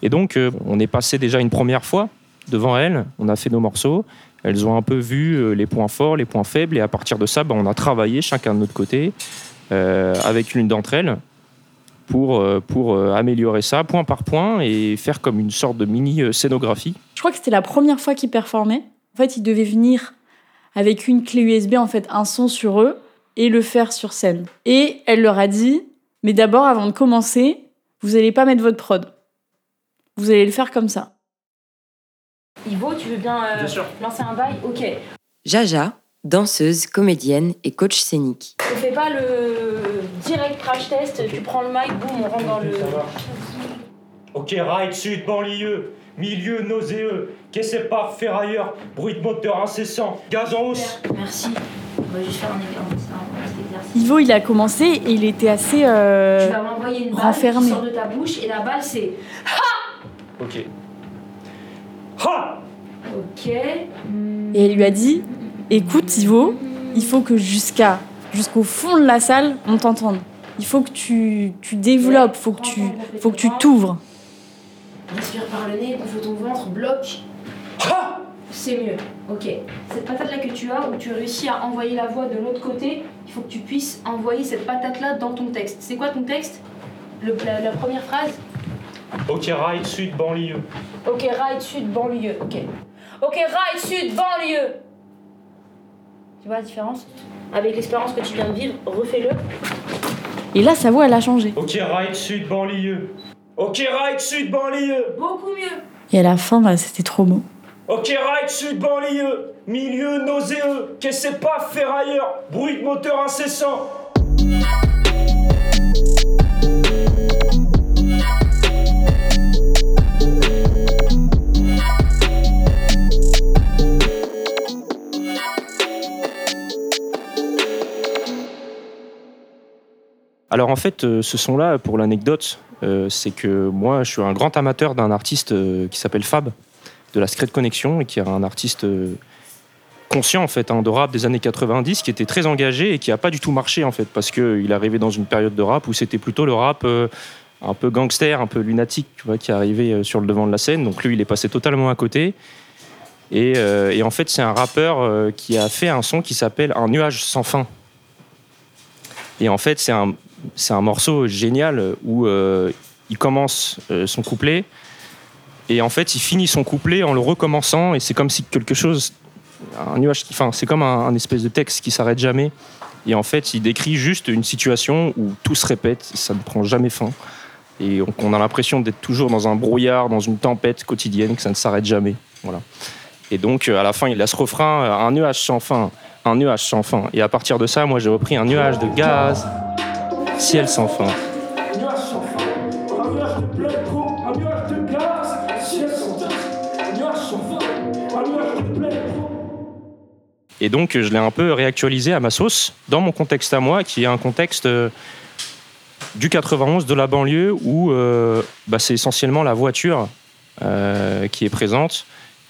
Et 0.02 0.08
donc 0.08 0.36
euh, 0.36 0.50
on 0.66 0.78
est 0.80 0.86
passé 0.86 1.18
déjà 1.18 1.40
une 1.40 1.50
première 1.50 1.84
fois 1.84 2.08
devant 2.48 2.78
elles, 2.78 3.04
on 3.18 3.28
a 3.28 3.36
fait 3.36 3.50
nos 3.50 3.60
morceaux, 3.60 4.04
elles 4.42 4.66
ont 4.66 4.76
un 4.76 4.82
peu 4.82 4.96
vu 4.96 5.34
euh, 5.34 5.52
les 5.52 5.66
points 5.66 5.88
forts, 5.88 6.16
les 6.16 6.24
points 6.24 6.44
faibles, 6.44 6.76
et 6.76 6.80
à 6.80 6.88
partir 6.88 7.18
de 7.18 7.26
ça, 7.26 7.44
bah, 7.44 7.54
on 7.58 7.66
a 7.66 7.74
travaillé 7.74 8.22
chacun 8.22 8.54
de 8.54 8.60
notre 8.60 8.72
côté 8.72 9.12
avec 9.70 10.54
l'une 10.54 10.66
d'entre 10.66 10.94
elles 10.94 11.18
pour, 12.06 12.42
pour 12.68 12.98
améliorer 12.98 13.60
ça 13.60 13.84
point 13.84 14.02
par 14.02 14.24
point 14.24 14.60
et 14.62 14.96
faire 14.96 15.20
comme 15.20 15.38
une 15.38 15.50
sorte 15.50 15.76
de 15.76 15.84
mini 15.84 16.32
scénographie. 16.32 16.94
Je 17.14 17.20
crois 17.20 17.30
que 17.30 17.36
c'était 17.36 17.50
la 17.50 17.60
première 17.60 18.00
fois 18.00 18.14
qu'il 18.14 18.30
performait. 18.30 18.82
En 19.12 19.18
fait, 19.18 19.36
il 19.36 19.42
devait 19.42 19.64
venir 19.64 20.14
avec 20.74 21.06
une 21.06 21.22
clé 21.22 21.42
USB, 21.42 21.74
en 21.74 21.86
fait, 21.86 22.06
un 22.08 22.24
son 22.24 22.48
sur 22.48 22.80
eux 22.80 22.96
et 23.38 23.48
le 23.48 23.62
faire 23.62 23.92
sur 23.92 24.12
scène. 24.12 24.44
Et 24.66 25.00
elle 25.06 25.22
leur 25.22 25.38
a 25.38 25.46
dit, 25.46 25.84
mais 26.22 26.34
d'abord, 26.34 26.66
avant 26.66 26.86
de 26.86 26.92
commencer, 26.92 27.70
vous 28.02 28.10
n'allez 28.10 28.32
pas 28.32 28.44
mettre 28.44 28.62
votre 28.62 28.76
prod. 28.76 29.14
Vous 30.16 30.30
allez 30.30 30.44
le 30.44 30.52
faire 30.52 30.72
comme 30.72 30.88
ça. 30.88 31.14
Ivo, 32.68 32.92
tu 32.94 33.08
veux 33.08 33.16
bien, 33.16 33.42
euh, 33.44 33.66
lancer 34.02 34.22
un 34.22 34.34
bail? 34.34 34.56
Ok. 34.64 34.84
Jaja, 35.44 35.92
danseuse, 36.24 36.88
comédienne 36.88 37.54
et 37.62 37.70
coach 37.70 38.00
scénique. 38.00 38.56
On 38.60 38.76
fait 38.76 38.92
pas 38.92 39.08
le 39.08 40.02
direct 40.24 40.58
crash 40.58 40.88
test, 40.88 41.22
tu 41.30 41.40
prends 41.40 41.62
le 41.62 41.68
mic, 41.68 41.96
boum, 42.00 42.20
on 42.20 42.28
rentre 42.28 42.44
dans 42.44 42.58
le. 42.58 42.72
Ok, 44.34 44.50
ride 44.50 44.92
sud, 44.92 45.24
banlieue, 45.24 45.92
milieu 46.16 46.62
nauséeux, 46.62 47.34
qu'est-ce 47.52 47.70
que 47.70 47.78
c'est 47.78 47.88
pas 47.88 48.14
ferrailleur, 48.18 48.74
bruit 48.96 49.14
de 49.14 49.20
moteur 49.20 49.62
incessant, 49.62 50.20
gaz 50.28 50.52
en 50.52 50.62
hausse. 50.64 51.00
Merci. 51.14 51.50
On 51.96 52.02
va 52.02 52.22
juste 52.22 52.40
faire 52.40 52.50
un. 52.50 53.27
Ivo, 53.96 54.18
il 54.18 54.30
a 54.32 54.40
commencé 54.40 54.84
et 54.84 55.12
il 55.12 55.24
était 55.24 55.48
assez. 55.48 55.78
Tu 55.78 55.84
euh, 55.86 56.48
vas 56.52 56.62
m'envoyer 56.62 57.08
une 57.08 57.14
balle 57.14 57.24
renfermé. 57.24 57.66
qui 57.66 57.72
sort 57.72 57.82
de 57.82 57.88
ta 57.90 58.04
bouche 58.04 58.42
et 58.42 58.48
la 58.48 58.60
balle 58.60 58.82
c'est 58.82 59.12
Ok. 60.40 60.66
Ha 62.24 62.58
ok. 63.16 63.46
Et 64.54 64.64
elle 64.64 64.74
lui 64.74 64.84
a 64.84 64.90
dit 64.90 65.22
Écoute, 65.70 66.16
Ivo, 66.18 66.54
il 66.94 67.04
faut 67.04 67.20
que 67.20 67.36
jusqu'à 67.36 67.98
jusqu'au 68.32 68.62
fond 68.62 68.98
de 68.98 69.04
la 69.04 69.20
salle, 69.20 69.56
on 69.66 69.76
t'entende. 69.78 70.18
Il 70.58 70.66
faut 70.66 70.80
que 70.80 70.90
tu, 70.90 71.52
tu 71.60 71.76
développes, 71.76 72.36
faut 72.36 72.52
que 72.52 72.62
tu 72.62 72.82
faut 73.20 73.30
que 73.30 73.36
tu 73.36 73.48
t'ouvres. 73.58 73.98
Respire 75.14 75.46
par 75.46 75.68
le 75.68 75.80
nez, 75.80 75.96
gonfle 75.96 76.20
ton 76.20 76.34
ventre, 76.34 76.68
bloque. 76.68 77.20
C'est 78.50 78.76
mieux. 78.78 78.96
Ok. 79.30 79.46
Cette 79.90 80.04
patate 80.06 80.30
là 80.30 80.38
que 80.38 80.48
tu 80.52 80.70
as, 80.70 80.88
où 80.88 80.96
tu 80.96 81.12
réussis 81.12 81.48
à 81.48 81.62
envoyer 81.64 81.94
la 81.94 82.06
voix 82.06 82.26
de 82.26 82.38
l'autre 82.38 82.60
côté, 82.60 83.02
il 83.26 83.32
faut 83.32 83.42
que 83.42 83.48
tu 83.48 83.58
puisses 83.58 84.02
envoyer 84.04 84.42
cette 84.42 84.66
patate 84.66 85.00
là 85.00 85.14
dans 85.14 85.32
ton 85.32 85.46
texte. 85.46 85.78
C'est 85.80 85.96
quoi 85.96 86.08
ton 86.08 86.22
texte? 86.22 86.62
Le- 87.22 87.36
la, 87.44 87.60
la 87.60 87.70
première 87.72 88.02
phrase? 88.02 88.38
Ok, 89.28 89.44
ride 89.46 89.86
sud, 89.86 90.16
banlieue. 90.16 90.62
Ok, 91.06 91.20
ride 91.22 91.60
sud, 91.60 91.92
banlieue. 91.92 92.36
Ok. 92.40 92.56
Ok, 93.22 93.34
ride 93.34 93.80
sud, 93.80 94.14
banlieue. 94.14 94.76
Tu 96.42 96.48
vois 96.48 96.56
la 96.58 96.62
différence? 96.62 97.06
Avec 97.52 97.74
l'expérience 97.74 98.12
que 98.12 98.20
tu 98.20 98.34
viens 98.34 98.48
de 98.48 98.54
vivre, 98.54 98.74
refais-le. 98.86 99.30
Et 100.54 100.62
là, 100.62 100.74
sa 100.74 100.90
voix, 100.90 101.06
elle 101.06 101.12
a 101.14 101.20
changé. 101.20 101.52
Ok, 101.56 101.72
ride 101.72 102.14
sud, 102.14 102.48
banlieue. 102.48 103.14
Ok, 103.56 103.76
ride 103.76 104.20
sud, 104.20 104.50
banlieue. 104.50 105.04
Beaucoup 105.18 105.50
mieux. 105.50 105.82
Et 106.12 106.20
à 106.20 106.22
la 106.22 106.36
fin, 106.36 106.60
bah, 106.60 106.76
c'était 106.76 107.02
trop 107.02 107.24
beau. 107.24 107.42
Ok, 107.88 108.08
ride 108.08 108.50
sud, 108.50 108.78
banlieue. 108.78 109.54
Milieu 109.66 110.18
nauséeux. 110.18 110.96
Qu'est-ce 111.00 111.28
que 111.28 111.34
pas 111.36 111.68
ferrailleur 111.70 112.40
Bruit 112.50 112.76
de 112.76 112.84
moteur 112.84 113.18
incessant. 113.18 113.88
Alors 130.50 130.68
en 130.70 130.76
fait, 130.76 131.04
euh, 131.04 131.22
ce 131.22 131.38
son-là, 131.38 131.78
pour 131.78 131.96
l'anecdote, 131.96 132.58
euh, 132.82 133.08
c'est 133.08 133.30
que 133.30 133.68
moi, 133.68 134.02
je 134.02 134.12
suis 134.12 134.22
un 134.22 134.32
grand 134.32 134.56
amateur 134.56 134.94
d'un 134.94 135.10
artiste 135.10 135.52
euh, 135.52 135.88
qui 135.88 135.98
s'appelle 135.98 136.24
Fab, 136.24 136.50
de 137.14 137.20
la 137.20 137.26
Secret 137.26 137.48
Connection, 137.48 138.00
et 138.00 138.04
qui 138.04 138.18
est 138.18 138.28
un 138.28 138.42
artiste 138.42 138.84
euh, 138.84 139.14
conscient 140.08 140.42
en 140.42 140.48
fait 140.48 140.70
hein, 140.70 140.82
de 140.82 140.88
rap 140.88 141.10
des 141.10 141.26
années 141.26 141.40
90, 141.40 142.02
qui 142.02 142.10
était 142.10 142.26
très 142.26 142.46
engagé 142.46 142.94
et 142.94 142.98
qui 142.98 143.10
n'a 143.10 143.18
pas 143.18 143.30
du 143.30 143.40
tout 143.40 143.52
marché 143.52 143.84
en 143.84 143.92
fait, 143.92 144.06
parce 144.06 144.30
qu'il 144.30 144.66
est 144.70 144.74
arrivé 144.74 144.98
dans 144.98 145.10
une 145.10 145.26
période 145.26 145.54
de 145.54 145.62
rap 145.62 145.86
où 145.88 145.92
c'était 145.92 146.18
plutôt 146.18 146.46
le 146.46 146.54
rap 146.54 146.82
euh, 146.84 147.08
un 147.62 147.74
peu 147.74 147.90
gangster, 147.90 148.40
un 148.40 148.46
peu 148.46 148.60
lunatique, 148.60 149.06
tu 149.16 149.24
vois, 149.24 149.38
qui 149.38 149.50
arrivé 149.52 149.92
euh, 149.92 150.02
sur 150.02 150.20
le 150.20 150.26
devant 150.26 150.46
de 150.46 150.52
la 150.52 150.58
scène. 150.58 150.84
Donc 150.84 151.02
lui, 151.02 151.14
il 151.14 151.20
est 151.20 151.26
passé 151.26 151.48
totalement 151.48 151.90
à 151.90 151.94
côté. 151.94 152.34
Et, 153.30 153.52
en 154.02 154.10
fait, 154.10 154.30
c'est 154.30 154.40
un 154.40 154.54
rappeur 154.54 155.34
qui 155.34 155.58
a 155.58 155.68
fait 155.68 155.88
un 155.88 156.00
son 156.00 156.22
qui 156.22 156.32
s'appelle 156.32 156.72
Un 156.74 156.88
nuage 156.88 157.22
sans 157.22 157.42
fin. 157.42 157.66
Et 159.38 159.50
en 159.50 159.58
fait, 159.58 159.78
c'est 159.78 159.92
un, 159.92 160.14
c'est 160.54 160.72
un 160.72 160.80
morceau 160.80 161.26
génial 161.26 161.94
où 162.06 162.26
il 162.26 163.18
commence 163.18 163.80
son 164.06 164.22
couplet 164.22 164.64
et 165.68 165.80
en 165.82 165.88
fait, 165.88 166.14
il 166.14 166.20
finit 166.20 166.46
son 166.46 166.64
couplet 166.64 167.02
en 167.02 167.12
le 167.12 167.20
recommençant 167.20 167.94
et 167.94 168.00
c'est 168.00 168.14
comme 168.14 168.30
si 168.30 168.42
quelque 168.42 168.74
chose, 168.74 169.12
un 169.78 169.98
nuage, 169.98 170.24
enfin, 170.30 170.50
c'est 170.52 170.66
comme 170.66 170.82
un, 170.82 171.14
espèce 171.14 171.42
de 171.42 171.48
texte 171.48 171.82
qui 171.82 171.90
s'arrête 171.90 172.18
jamais. 172.18 172.50
Et 173.06 173.14
en 173.14 173.22
fait, 173.22 173.54
il 173.54 173.62
décrit 173.62 173.96
juste 173.96 174.28
une 174.28 174.44
situation 174.44 175.12
où 175.16 175.32
tout 175.42 175.54
se 175.54 175.66
répète, 175.66 176.02
ça 176.02 176.34
ne 176.34 176.40
prend 176.40 176.62
jamais 176.62 176.90
fin. 176.90 177.10
Et 177.80 178.02
on, 178.02 178.12
on 178.18 178.32
a 178.32 178.38
l'impression 178.38 178.80
d'être 178.80 179.00
toujours 179.00 179.30
dans 179.30 179.46
un 179.46 179.54
brouillard, 179.54 180.08
dans 180.08 180.20
une 180.20 180.38
tempête 180.38 180.84
quotidienne, 180.84 181.36
que 181.36 181.42
ça 181.42 181.50
ne 181.50 181.54
s'arrête 181.54 181.84
jamais. 181.84 182.14
Voilà. 182.42 182.60
Et 183.30 183.38
donc, 183.38 183.68
à 183.68 183.82
la 183.82 183.92
fin, 183.92 184.08
il 184.08 184.20
a 184.22 184.26
ce 184.26 184.36
refrain, 184.36 184.82
euh, 184.84 184.92
un 184.92 185.10
nuage 185.10 185.40
sans 185.40 185.60
fin, 185.60 185.90
un 186.24 186.36
nuage 186.36 186.64
sans 186.64 186.82
fin. 186.82 187.04
Et 187.12 187.20
à 187.20 187.28
partir 187.28 187.58
de 187.58 187.66
ça, 187.66 187.84
moi, 187.86 187.98
j'ai 187.98 188.08
repris 188.08 188.36
un 188.36 188.44
nuage 188.44 188.78
de 188.78 188.88
gaz, 188.88 189.46
ciel 190.38 190.68
sans 190.68 190.88
fin. 190.88 191.08
Et 200.60 200.68
donc, 200.68 200.92
je 200.94 201.08
l'ai 201.10 201.18
un 201.18 201.30
peu 201.30 201.52
réactualisé 201.52 202.12
à 202.12 202.20
ma 202.20 202.30
sauce, 202.30 202.72
dans 202.88 203.00
mon 203.00 203.12
contexte 203.12 203.54
à 203.54 203.60
moi, 203.60 203.84
qui 203.84 204.02
est 204.02 204.06
un 204.06 204.18
contexte 204.18 204.66
euh, 204.66 204.88
du 206.16 206.28
91 206.28 206.86
de 206.86 206.94
la 206.94 207.06
banlieue, 207.06 207.52
où 207.52 207.92
euh, 207.92 208.42
bah, 208.66 208.78
c'est 208.78 208.94
essentiellement 208.94 209.42
la 209.42 209.54
voiture 209.54 210.08
euh, 210.62 211.28
qui 211.28 211.44
est 211.44 211.50
présente. 211.50 212.06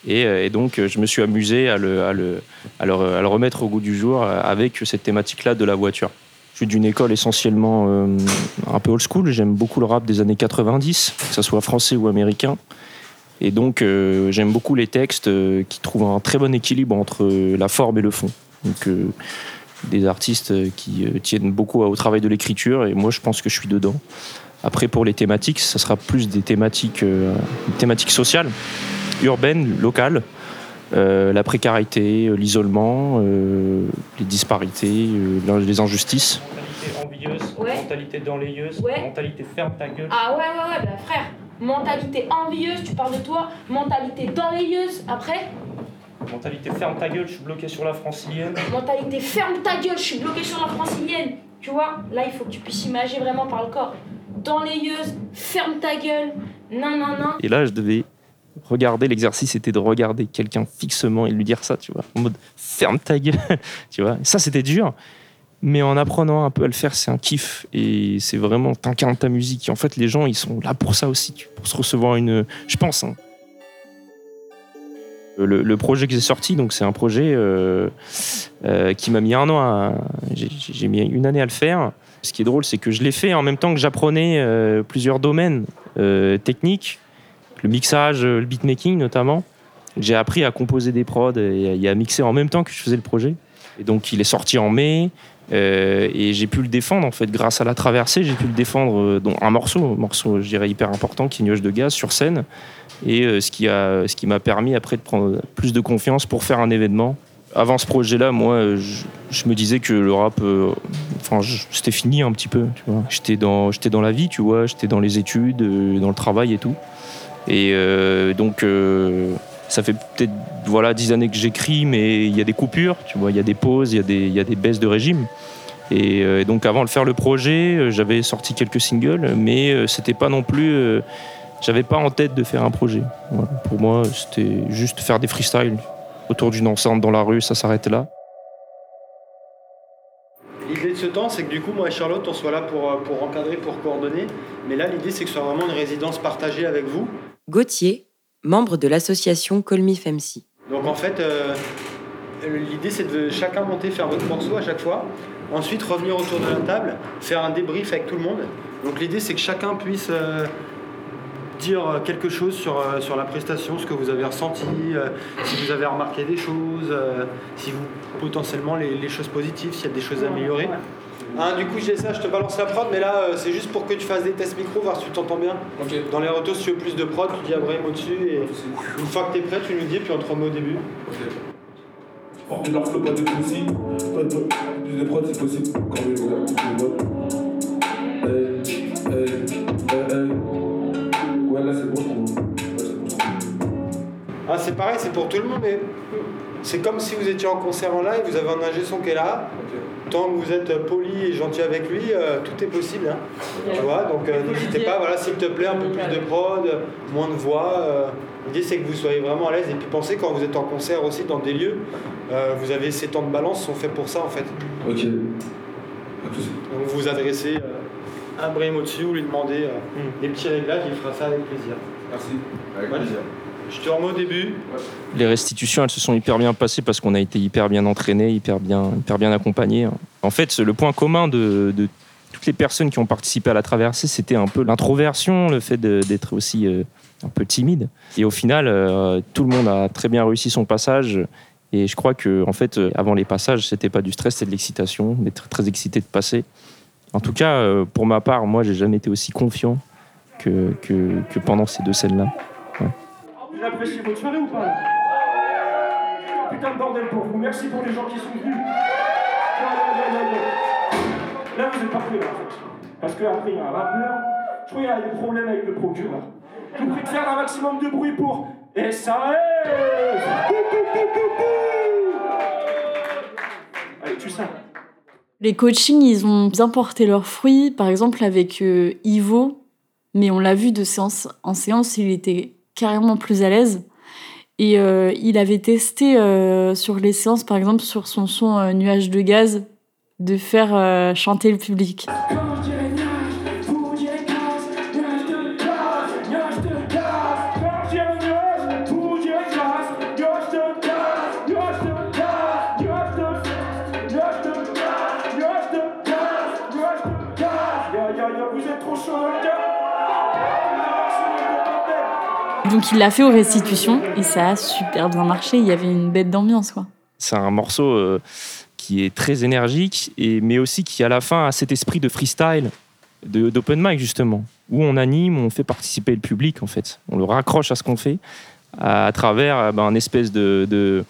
Et, 0.06 0.48
donc, 0.48 0.80
je 0.80 0.98
me 1.00 1.06
suis 1.06 1.22
amusé 1.22 1.68
à 1.68 1.76
le, 1.76 2.40
remettre 2.80 3.64
au 3.64 3.68
goût 3.68 3.80
du 3.80 3.98
jour 3.98 4.22
avec 4.22 4.80
cette 4.84 5.02
thématique-là 5.02 5.54
de 5.54 5.64
la 5.64 5.74
voiture. 5.74 6.10
Je 6.54 6.58
suis 6.58 6.66
d'une 6.66 6.84
école 6.84 7.12
essentiellement 7.12 8.06
un 8.72 8.80
peu 8.80 8.92
old 8.92 9.02
school. 9.02 9.30
J'aime 9.32 9.54
beaucoup 9.54 9.80
le 9.80 9.86
rap 9.86 10.06
des 10.06 10.20
années 10.20 10.36
90, 10.36 11.14
que 11.18 11.34
ce 11.34 11.42
soit 11.42 11.60
français 11.60 11.96
ou 11.96 12.06
américain. 12.08 12.56
Et 13.40 13.50
donc, 13.50 13.82
euh, 13.82 14.32
j'aime 14.32 14.52
beaucoup 14.52 14.74
les 14.74 14.86
textes 14.86 15.28
euh, 15.28 15.62
qui 15.68 15.80
trouvent 15.80 16.04
un 16.04 16.20
très 16.20 16.38
bon 16.38 16.52
équilibre 16.54 16.96
entre 16.96 17.24
euh, 17.24 17.56
la 17.56 17.68
forme 17.68 17.98
et 17.98 18.02
le 18.02 18.10
fond. 18.10 18.30
Donc, 18.64 18.88
euh, 18.88 19.06
des 19.84 20.06
artistes 20.06 20.50
euh, 20.50 20.68
qui 20.74 21.06
euh, 21.06 21.20
tiennent 21.20 21.52
beaucoup 21.52 21.82
au 21.82 21.94
travail 21.94 22.20
de 22.20 22.28
l'écriture, 22.28 22.86
et 22.86 22.94
moi, 22.94 23.10
je 23.10 23.20
pense 23.20 23.40
que 23.42 23.48
je 23.48 23.58
suis 23.58 23.68
dedans. 23.68 23.94
Après, 24.64 24.88
pour 24.88 25.04
les 25.04 25.14
thématiques, 25.14 25.60
ça 25.60 25.78
sera 25.78 25.96
plus 25.96 26.28
des 26.28 26.42
thématiques, 26.42 27.04
euh, 27.04 27.32
des 27.68 27.74
thématiques 27.74 28.10
sociales, 28.10 28.50
urbaines, 29.22 29.78
locales, 29.80 30.24
euh, 30.94 31.32
la 31.32 31.44
précarité, 31.44 32.26
euh, 32.26 32.34
l'isolement, 32.34 33.20
euh, 33.20 33.86
les 34.18 34.24
disparités, 34.24 35.06
euh, 35.08 35.60
les 35.60 35.78
injustices. 35.78 36.40
Mentalité 36.56 37.28
envieuse. 37.28 37.54
Ouais. 37.56 37.76
Mentalité 37.76 38.18
danlayeuse. 38.18 38.80
Ouais. 38.80 39.00
Mentalité 39.00 39.44
ferme 39.54 39.72
ta 39.78 39.86
gueule. 39.86 40.08
Ah 40.10 40.32
ouais, 40.32 40.38
ouais, 40.38 40.76
ouais, 40.76 40.86
bah 40.86 40.98
frère. 41.06 41.26
Mentalité 41.60 42.28
envieuse, 42.30 42.82
tu 42.84 42.94
parles 42.94 43.18
de 43.18 43.22
toi. 43.22 43.48
Mentalité 43.68 44.26
danlayeuse, 44.26 45.04
après. 45.08 45.50
Mentalité 46.30 46.70
ferme 46.70 46.96
ta 46.96 47.08
gueule. 47.08 47.26
Je 47.26 47.32
suis 47.34 47.44
bloqué 47.44 47.68
sur 47.68 47.84
la 47.84 47.94
francilienne. 47.94 48.54
Mentalité 48.70 49.20
ferme 49.20 49.62
ta 49.62 49.76
gueule, 49.76 49.98
je 49.98 50.02
suis 50.02 50.18
bloqué 50.18 50.44
sur 50.44 50.60
la 50.60 50.68
francilienne. 50.68 51.36
Tu 51.60 51.70
vois, 51.70 51.98
là, 52.12 52.24
il 52.26 52.32
faut 52.32 52.44
que 52.44 52.50
tu 52.50 52.60
puisses 52.60 52.86
imaginer 52.86 53.20
vraiment 53.20 53.46
par 53.46 53.64
le 53.64 53.72
corps. 53.72 53.94
Danlayeuse, 54.36 55.16
ferme 55.32 55.80
ta 55.80 55.96
gueule. 55.96 56.32
Non, 56.70 56.96
non, 56.96 57.18
non. 57.18 57.32
Et 57.42 57.48
là, 57.48 57.64
je 57.64 57.70
devais 57.70 58.04
regarder, 58.64 59.08
l'exercice 59.08 59.54
était 59.54 59.72
de 59.72 59.78
regarder 59.78 60.26
quelqu'un 60.26 60.64
fixement 60.64 61.26
et 61.26 61.30
lui 61.30 61.44
dire 61.44 61.64
ça, 61.64 61.76
tu 61.76 61.92
vois, 61.92 62.04
en 62.16 62.20
mode 62.20 62.36
ferme 62.56 62.98
ta 62.98 63.18
gueule, 63.18 63.38
tu 63.90 64.02
vois. 64.02 64.18
Ça, 64.22 64.38
c'était 64.38 64.62
dur, 64.62 64.94
mais 65.62 65.82
en 65.82 65.96
apprenant 65.96 66.44
un 66.44 66.50
peu 66.50 66.64
à 66.64 66.66
le 66.66 66.72
faire, 66.72 66.94
c'est 66.94 67.10
un 67.10 67.18
kiff 67.18 67.66
et 67.72 68.18
c'est 68.20 68.36
vraiment, 68.36 68.74
t'incarnes 68.74 69.16
ta 69.16 69.28
musique. 69.28 69.68
En 69.70 69.74
fait, 69.74 69.96
les 69.96 70.08
gens, 70.08 70.26
ils 70.26 70.36
sont 70.36 70.60
là 70.60 70.74
pour 70.74 70.94
ça 70.94 71.08
aussi, 71.08 71.46
pour 71.56 71.66
se 71.66 71.76
recevoir 71.76 72.16
une. 72.16 72.44
Je 72.68 72.76
pense, 72.76 73.04
hein. 73.04 73.14
Le, 75.40 75.76
projet 75.76 76.08
que 76.08 76.12
j'ai 76.12 76.20
sorti, 76.20 76.56
donc 76.56 76.72
c'est 76.72 76.84
un 76.84 76.90
projet 76.90 77.32
euh, 77.32 77.90
euh, 78.64 78.92
qui 78.92 79.12
m'a 79.12 79.20
mis 79.20 79.34
un 79.34 79.48
an. 79.48 79.94
J'ai 80.34 80.88
mis 80.88 81.00
une 81.00 81.26
année 81.26 81.40
à 81.40 81.44
le 81.44 81.52
faire. 81.52 81.92
Ce 82.22 82.32
qui 82.32 82.42
est 82.42 82.44
drôle, 82.44 82.64
c'est 82.64 82.78
que 82.78 82.90
je 82.90 83.04
l'ai 83.04 83.12
fait 83.12 83.34
en 83.34 83.42
même 83.42 83.56
temps 83.56 83.72
que 83.72 83.78
j'apprenais 83.78 84.40
euh, 84.40 84.82
plusieurs 84.82 85.20
domaines 85.20 85.64
techniques, 86.42 86.98
le 87.62 87.68
mixage, 87.68 88.24
le 88.24 88.44
beatmaking 88.44 88.98
notamment. 88.98 89.44
J'ai 89.96 90.16
appris 90.16 90.44
à 90.44 90.50
composer 90.50 90.90
des 90.90 91.04
prods 91.04 91.32
et 91.36 91.88
à 91.88 91.94
mixer 91.94 92.22
en 92.22 92.32
même 92.32 92.48
temps 92.48 92.64
que 92.64 92.72
je 92.72 92.78
faisais 92.78 92.96
le 92.96 93.02
projet. 93.02 93.34
Et 93.78 93.84
donc 93.84 94.12
il 94.12 94.20
est 94.20 94.24
sorti 94.24 94.58
en 94.58 94.70
mai 94.70 95.10
euh, 95.52 96.08
et 96.12 96.32
j'ai 96.34 96.46
pu 96.46 96.60
le 96.60 96.68
défendre 96.68 97.06
en 97.06 97.10
fait 97.10 97.30
grâce 97.30 97.60
à 97.60 97.64
la 97.64 97.74
traversée. 97.74 98.22
J'ai 98.24 98.34
pu 98.34 98.44
le 98.44 98.52
défendre 98.52 98.98
euh, 98.98 99.20
dont 99.20 99.34
un 99.40 99.50
morceau, 99.50 99.92
un 99.92 99.96
morceau 99.96 100.40
je 100.40 100.48
dirais 100.48 100.68
hyper 100.68 100.90
important 100.90 101.28
qui 101.28 101.42
est 101.42 101.60
de 101.60 101.70
gaz 101.70 101.92
sur 101.94 102.12
scène 102.12 102.44
et 103.06 103.24
euh, 103.24 103.40
ce 103.40 103.50
qui 104.16 104.26
m'a 104.26 104.40
permis 104.40 104.74
après 104.74 104.96
de 104.96 105.02
prendre 105.02 105.40
plus 105.54 105.72
de 105.72 105.80
confiance 105.80 106.26
pour 106.26 106.44
faire 106.44 106.60
un 106.60 106.70
événement. 106.70 107.16
Avant 107.54 107.78
ce 107.78 107.86
projet-là, 107.86 108.30
moi, 108.30 108.54
euh, 108.54 108.80
je, 109.30 109.48
me 109.48 109.54
disais 109.54 109.80
que 109.80 109.94
le 109.94 110.12
rap, 110.12 110.38
enfin, 111.18 111.40
c'était 111.70 111.92
fini 111.92 112.20
un 112.20 112.30
petit 112.32 112.48
peu. 112.48 112.66
J'étais 113.08 113.36
dans, 113.36 113.70
dans 113.70 114.00
la 114.02 114.12
vie, 114.12 114.28
tu 114.28 114.42
vois, 114.42 114.66
j'étais 114.66 114.86
dans 114.86 115.00
les 115.00 115.18
études, 115.18 115.56
dans 115.56 116.08
le 116.08 116.14
travail 116.14 116.52
et 116.52 116.58
tout. 116.58 116.74
Et 117.46 117.72
donc, 118.36 118.62
ça 119.68 119.82
fait 119.82 119.92
peut-être 119.92 120.32
voilà 120.66 120.94
dix 120.94 121.12
années 121.12 121.28
que 121.28 121.36
j'écris, 121.36 121.84
mais 121.84 122.26
il 122.26 122.36
y 122.36 122.40
a 122.40 122.44
des 122.44 122.52
coupures, 122.52 122.96
tu 123.06 123.18
vois, 123.18 123.30
il 123.30 123.36
y 123.36 123.40
a 123.40 123.42
des 123.42 123.54
pauses, 123.54 123.92
il 123.92 123.96
y 123.96 124.00
a 124.00 124.02
des, 124.02 124.26
il 124.26 124.32
y 124.32 124.40
a 124.40 124.44
des 124.44 124.56
baisses 124.56 124.80
de 124.80 124.86
régime. 124.86 125.26
Et 125.90 126.22
euh, 126.22 126.44
donc, 126.44 126.66
avant 126.66 126.84
de 126.84 126.90
faire 126.90 127.04
le 127.04 127.14
projet, 127.14 127.76
euh, 127.76 127.90
j'avais 127.90 128.22
sorti 128.22 128.52
quelques 128.52 128.80
singles, 128.80 129.34
mais 129.36 129.72
euh, 129.72 129.86
c'était 129.86 130.12
pas 130.14 130.28
non 130.28 130.42
plus. 130.42 130.74
euh, 130.74 131.00
j'avais 131.60 131.82
pas 131.82 131.96
en 131.96 132.10
tête 132.10 132.34
de 132.34 132.44
faire 132.44 132.62
un 132.62 132.70
projet. 132.70 133.02
Voilà. 133.32 133.48
Pour 133.64 133.80
moi, 133.80 134.04
c'était 134.04 134.64
juste 134.68 135.00
faire 135.00 135.18
des 135.18 135.26
freestyles 135.26 135.78
autour 136.28 136.50
d'une 136.50 136.66
enceinte 136.66 137.00
dans 137.00 137.10
la 137.10 137.22
rue, 137.22 137.40
ça 137.40 137.54
s'arrêtait 137.54 137.90
là. 137.90 138.06
L'idée 140.68 140.90
de 140.90 140.96
ce 140.96 141.06
temps, 141.06 141.30
c'est 141.30 141.44
que 141.44 141.50
du 141.50 141.62
coup, 141.62 141.72
moi 141.72 141.88
et 141.88 141.90
Charlotte, 141.90 142.26
on 142.28 142.34
soit 142.34 142.50
là 142.50 142.60
pour, 142.60 143.02
pour 143.02 143.22
encadrer, 143.22 143.56
pour 143.56 143.80
coordonner. 143.80 144.26
Mais 144.68 144.76
là, 144.76 144.86
l'idée, 144.86 145.10
c'est 145.10 145.24
que 145.24 145.30
ce 145.30 145.36
soit 145.36 145.42
vraiment 145.42 145.64
une 145.64 145.74
résidence 145.74 146.18
partagée 146.18 146.66
avec 146.66 146.84
vous. 146.84 147.08
Gauthier, 147.48 148.07
membre 148.44 148.76
de 148.76 148.88
l'association 148.88 149.62
Femsi. 149.62 150.46
Donc 150.70 150.86
en 150.86 150.94
fait, 150.94 151.18
euh, 151.20 151.54
l'idée 152.42 152.90
c'est 152.90 153.10
de 153.10 153.30
chacun 153.30 153.62
monter, 153.62 153.90
faire 153.90 154.08
votre 154.08 154.24
morceau 154.26 154.56
à 154.56 154.62
chaque 154.62 154.80
fois. 154.80 155.04
Ensuite, 155.52 155.82
revenir 155.82 156.14
autour 156.16 156.40
de 156.40 156.50
la 156.50 156.60
table, 156.60 156.96
faire 157.20 157.42
un 157.44 157.50
débrief 157.50 157.92
avec 157.92 158.06
tout 158.06 158.16
le 158.16 158.22
monde. 158.22 158.40
Donc 158.84 159.00
l'idée 159.00 159.18
c'est 159.18 159.34
que 159.34 159.40
chacun 159.40 159.74
puisse 159.74 160.08
euh, 160.10 160.46
dire 161.58 162.02
quelque 162.04 162.28
chose 162.28 162.54
sur, 162.54 162.78
euh, 162.78 163.00
sur 163.00 163.16
la 163.16 163.24
prestation, 163.24 163.78
ce 163.78 163.86
que 163.86 163.94
vous 163.94 164.10
avez 164.10 164.24
ressenti, 164.24 164.66
si 165.44 165.64
vous 165.64 165.72
avez 165.72 165.86
remarqué 165.86 166.24
des 166.24 166.36
choses, 166.36 166.94
si 167.56 167.70
vous 167.70 167.84
potentiellement 168.20 168.76
les, 168.76 168.94
les 168.94 169.08
choses 169.08 169.28
positives, 169.28 169.72
s'il 169.72 169.88
y 169.88 169.92
a 169.92 169.94
des 169.94 170.00
choses 170.00 170.22
à 170.22 170.28
améliorer. 170.28 170.68
Hein, 171.38 171.56
du 171.56 171.66
coup, 171.66 171.78
j'ai 171.78 171.96
ça, 171.96 172.12
je 172.12 172.20
te 172.20 172.28
balance 172.28 172.58
la 172.58 172.66
prod, 172.66 172.88
mais 172.90 173.00
là, 173.00 173.22
euh, 173.22 173.36
c'est 173.36 173.52
juste 173.52 173.70
pour 173.70 173.86
que 173.86 173.94
tu 173.94 174.06
fasses 174.06 174.24
des 174.24 174.32
tests 174.32 174.56
micro, 174.58 174.80
voir 174.80 174.96
si 174.96 175.04
tu 175.04 175.10
t'entends 175.10 175.36
bien. 175.36 175.56
Dans 176.10 176.20
les 176.20 176.28
retours, 176.28 176.56
si 176.56 176.64
tu 176.64 176.70
veux 176.72 176.76
plus 176.76 176.96
de 176.96 177.04
prod, 177.04 177.28
tu 177.40 177.46
dis 177.46 177.54
à 177.54 177.58
Brahim 177.58 177.80
au-dessus, 177.86 178.18
et 178.28 178.40
une 178.98 179.06
fois 179.06 179.24
que 179.24 179.38
tu 179.38 179.38
es 179.38 179.42
prêt, 179.42 179.60
tu 179.66 179.74
nous 179.74 179.86
dis, 179.86 180.00
puis 180.00 180.12
on 180.12 180.18
te 180.18 180.30
remet 180.30 180.46
au 180.46 180.50
début. 180.50 180.76
Bon, 182.48 182.60
tu 182.62 182.70
leur 182.72 182.86
flow 182.88 183.00
pas 183.00 183.10
de 183.10 183.18
soucis. 183.18 183.66
Pas 184.14 184.22
de 184.22 184.28
plus 184.84 184.98
de 184.98 185.04
prod 185.04 185.26
si 185.26 185.38
possible. 185.38 185.68
Quand. 185.72 185.90
Ouais, 191.50 191.62
là 191.62 191.72
c'est 191.74 191.90
bon, 191.90 191.96
je 191.96 192.08
trouve. 192.08 192.26
C'est. 192.76 193.18
Ah, 194.50 194.56
c'est 194.56 194.76
pareil, 194.76 194.96
c'est 194.98 195.12
pour 195.12 195.28
tout 195.28 195.36
le 195.36 195.44
monde, 195.44 195.60
mais 195.62 195.78
c'est 196.62 196.78
comme 196.78 196.98
si 196.98 197.14
vous 197.14 197.28
étiez 197.28 197.46
en 197.48 197.56
concert 197.56 197.94
en 197.94 198.00
live, 198.02 198.22
vous 198.24 198.36
avez 198.36 198.48
un 198.48 198.68
ingé 198.68 198.82
son 198.82 198.98
qui 198.98 199.10
est 199.10 199.14
là. 199.14 199.50
Tant 200.10 200.24
que 200.30 200.44
vous 200.44 200.52
êtes 200.52 200.86
poli 200.86 201.26
et 201.26 201.32
gentil 201.32 201.60
avec 201.62 201.88
lui, 201.90 202.00
euh, 202.12 202.38
tout 202.42 202.64
est 202.64 202.68
possible. 202.68 203.08
hein. 203.08 203.16
Tu 203.74 203.80
vois, 203.82 204.04
donc 204.04 204.28
euh, 204.28 204.42
n'hésitez 204.48 204.80
pas, 204.80 204.98
voilà, 204.98 205.16
s'il 205.16 205.34
te 205.34 205.44
plaît, 205.46 205.66
un 205.66 205.76
peu 205.76 205.88
plus 205.88 206.14
de 206.14 206.20
prod, 206.26 206.66
moins 207.12 207.28
de 207.28 207.34
voix. 207.34 207.74
euh, 207.80 208.06
L'idée 208.46 208.62
c'est 208.62 208.78
que 208.78 208.86
vous 208.86 208.94
soyez 208.94 209.20
vraiment 209.20 209.48
à 209.48 209.52
l'aise 209.52 209.66
et 209.70 209.74
puis 209.74 209.86
pensez 209.90 210.16
quand 210.16 210.32
vous 210.32 210.42
êtes 210.42 210.56
en 210.56 210.62
concert 210.62 211.04
aussi 211.04 211.24
dans 211.24 211.38
des 211.38 211.52
lieux, 211.52 211.76
euh, 212.32 212.54
vous 212.58 212.70
avez 212.70 212.90
ces 212.90 213.08
temps 213.08 213.20
de 213.20 213.30
balance 213.30 213.62
sont 213.66 213.74
faits 213.74 213.92
pour 213.92 214.08
ça 214.08 214.20
en 214.24 214.28
fait. 214.30 214.44
Ok. 214.88 215.04
Donc 215.04 216.32
vous 216.86 216.98
vous 217.00 217.08
adressez 217.08 217.56
euh, 217.56 218.42
à 218.42 218.48
Brahim 218.48 218.76
au-dessus, 218.76 219.02
vous 219.02 219.12
lui 219.14 219.22
demandez 219.22 219.64
euh, 219.64 219.68
des 220.22 220.28
petits 220.28 220.48
réglages, 220.48 220.82
il 220.88 220.94
fera 220.96 221.12
ça 221.12 221.26
avec 221.26 221.44
plaisir. 221.44 221.74
Merci. 222.10 222.28
Avec 222.78 222.90
Ouais. 222.90 222.98
plaisir. 222.98 223.18
Je 223.70 223.80
te 223.80 223.88
remets 223.88 224.06
au 224.06 224.12
début. 224.12 224.54
Les 225.16 225.26
restitutions, 225.26 225.84
elles 225.84 225.90
se 225.90 226.00
sont 226.00 226.14
hyper 226.14 226.38
bien 226.38 226.54
passées 226.54 226.82
parce 226.82 227.00
qu'on 227.00 227.14
a 227.14 227.20
été 227.20 227.38
hyper 227.38 227.68
bien 227.68 227.84
entraînés, 227.86 228.30
hyper 228.30 228.60
bien, 228.60 228.90
hyper 228.96 229.18
bien 229.18 229.32
accompagnés. 229.32 229.88
En 230.22 230.30
fait, 230.30 230.58
le 230.58 230.72
point 230.72 230.92
commun 230.92 231.28
de, 231.28 231.74
toutes 232.32 232.46
les 232.46 232.52
personnes 232.52 232.90
qui 232.90 232.98
ont 232.98 233.06
participé 233.06 233.50
à 233.50 233.54
la 233.54 233.62
traversée, 233.62 234.06
c'était 234.06 234.36
un 234.36 234.46
peu 234.46 234.62
l'introversion, 234.62 235.48
le 235.48 235.60
fait 235.60 235.78
d'être 235.78 236.32
aussi 236.32 236.66
euh, 236.66 236.84
un 237.22 237.28
peu 237.28 237.44
timide. 237.44 237.88
Et 238.16 238.24
au 238.24 238.30
final, 238.30 238.66
euh, 238.68 239.20
tout 239.34 239.44
le 239.44 239.54
monde 239.54 239.68
a 239.68 239.88
très 239.88 240.08
bien 240.08 240.24
réussi 240.24 240.50
son 240.50 240.64
passage. 240.64 241.20
Et 241.72 241.86
je 241.86 241.96
crois 241.96 242.14
que, 242.14 242.44
en 242.46 242.54
fait, 242.54 242.78
euh, 242.78 242.90
avant 242.94 243.12
les 243.12 243.26
passages, 243.26 243.68
c'était 243.68 243.90
pas 243.90 244.00
du 244.00 244.12
stress, 244.12 244.36
c'était 244.36 244.46
de 244.46 244.52
l'excitation, 244.52 245.12
d'être 245.14 245.48
très 245.48 245.68
excité 245.68 246.00
de 246.00 246.06
passer. 246.06 246.44
En 247.12 247.20
tout 247.20 247.32
cas, 247.32 247.64
pour 247.94 248.04
ma 248.04 248.20
part, 248.20 248.46
moi, 248.46 248.62
j'ai 248.62 248.74
jamais 248.74 248.98
été 248.98 249.08
aussi 249.08 249.32
confiant 249.32 249.78
que 250.38 250.74
pendant 251.46 251.64
ces 251.64 251.82
deux 251.82 251.94
scènes-là. 251.94 252.26
Vous 253.58 253.64
appréciez 253.64 254.00
votre 254.02 254.18
soirée 254.18 254.38
ou 254.38 254.46
pas 254.46 254.72
Putain 256.50 256.74
de 256.74 256.78
bordel 256.78 257.08
pour 257.08 257.24
vous, 257.24 257.36
merci 257.38 257.66
pour 257.66 257.82
les 257.82 257.92
gens 257.92 258.04
qui 258.04 258.16
sont 258.16 258.30
venus. 258.40 258.56
Là, 261.58 261.70
vous 261.72 261.82
êtes 261.82 261.90
prêts 261.90 262.18
là, 262.18 262.26
en 262.26 262.38
fait. 262.38 262.54
Parce 263.00 263.14
qu'après, 263.16 263.50
il 263.50 263.56
y 263.56 263.58
a 263.58 263.64
un 263.64 263.70
rappeur, 263.70 264.18
je 264.64 264.70
crois 264.70 264.80
qu'il 264.80 264.88
y 264.88 264.92
a 264.92 265.00
des 265.00 265.10
problèmes 265.10 265.48
avec 265.48 265.66
le 265.66 265.74
procureur. 265.74 266.22
Je 266.78 266.84
vous 266.84 266.90
prie 266.90 267.02
de 267.02 267.08
faire 267.08 267.28
un 267.28 267.34
maximum 267.34 267.80
de 267.80 267.88
bruit 267.88 268.12
pour 268.12 268.46
SAS 268.76 269.08
Allez, 274.04 274.16
tu 274.20 274.30
sais. 274.30 274.42
Les 275.40 275.56
coachings, 275.56 276.02
ils 276.02 276.24
ont 276.24 276.46
bien 276.46 276.68
porté 276.68 277.06
leurs 277.06 277.26
fruits. 277.26 277.72
Par 277.72 277.88
exemple, 277.88 278.22
avec 278.22 278.62
euh, 278.62 278.94
Ivo, 279.02 279.64
mais 280.14 280.30
on 280.30 280.38
l'a 280.38 280.54
vu 280.54 280.70
de 280.70 280.84
séance 280.84 281.26
en 281.42 281.54
séance, 281.54 281.96
il 281.96 282.10
était 282.12 282.57
carrément 282.78 283.16
plus 283.16 283.42
à 283.42 283.50
l'aise. 283.50 283.84
Et 284.58 284.78
euh, 284.78 285.12
il 285.20 285.38
avait 285.38 285.58
testé 285.58 286.16
euh, 286.16 286.74
sur 286.74 286.96
les 286.96 287.12
séances, 287.12 287.44
par 287.44 287.56
exemple, 287.56 287.82
sur 287.82 288.06
son 288.08 288.26
son 288.26 288.58
euh, 288.58 288.72
Nuage 288.72 289.10
de 289.10 289.20
gaz, 289.20 289.64
de 290.18 290.36
faire 290.36 291.14
chanter 291.14 291.52
le 291.52 291.58
public. 291.58 292.06
Donc 312.78 312.92
il 312.92 312.98
l'a 312.98 313.10
fait 313.10 313.24
aux 313.24 313.32
restitutions 313.32 314.00
et 314.16 314.22
ça 314.22 314.50
a 314.50 314.54
super 314.56 315.10
bien 315.10 315.24
marché. 315.24 315.58
Il 315.58 315.64
y 315.64 315.72
avait 315.72 315.90
une 315.90 316.12
bête 316.12 316.30
d'ambiance, 316.30 316.70
quoi. 316.70 316.86
C'est 317.18 317.34
un 317.34 317.50
morceau 317.50 317.82
euh, 317.82 318.20
qui 318.76 319.04
est 319.04 319.12
très 319.12 319.42
énergique, 319.42 320.12
et, 320.16 320.40
mais 320.40 320.60
aussi 320.60 320.84
qui, 320.84 321.02
à 321.02 321.08
la 321.08 321.20
fin, 321.20 321.48
a 321.48 321.50
cet 321.50 321.72
esprit 321.72 321.98
de 321.98 322.08
freestyle, 322.08 322.70
d'open 323.26 323.82
mic, 323.82 323.98
justement, 323.98 324.44
où 324.70 324.84
on 324.84 324.96
anime, 324.96 325.38
on 325.38 325.50
fait 325.50 325.64
participer 325.64 326.12
le 326.12 326.20
public, 326.20 326.62
en 326.62 326.68
fait. 326.68 327.00
On 327.08 327.16
le 327.16 327.24
raccroche 327.24 327.72
à 327.72 327.74
ce 327.74 327.82
qu'on 327.82 327.96
fait 327.96 328.18
à, 328.80 329.10
travers 329.12 329.58
euh, 329.58 329.72
ben, 329.72 329.82
un 329.82 329.96
espèce 329.96 330.30
de, 330.30 331.04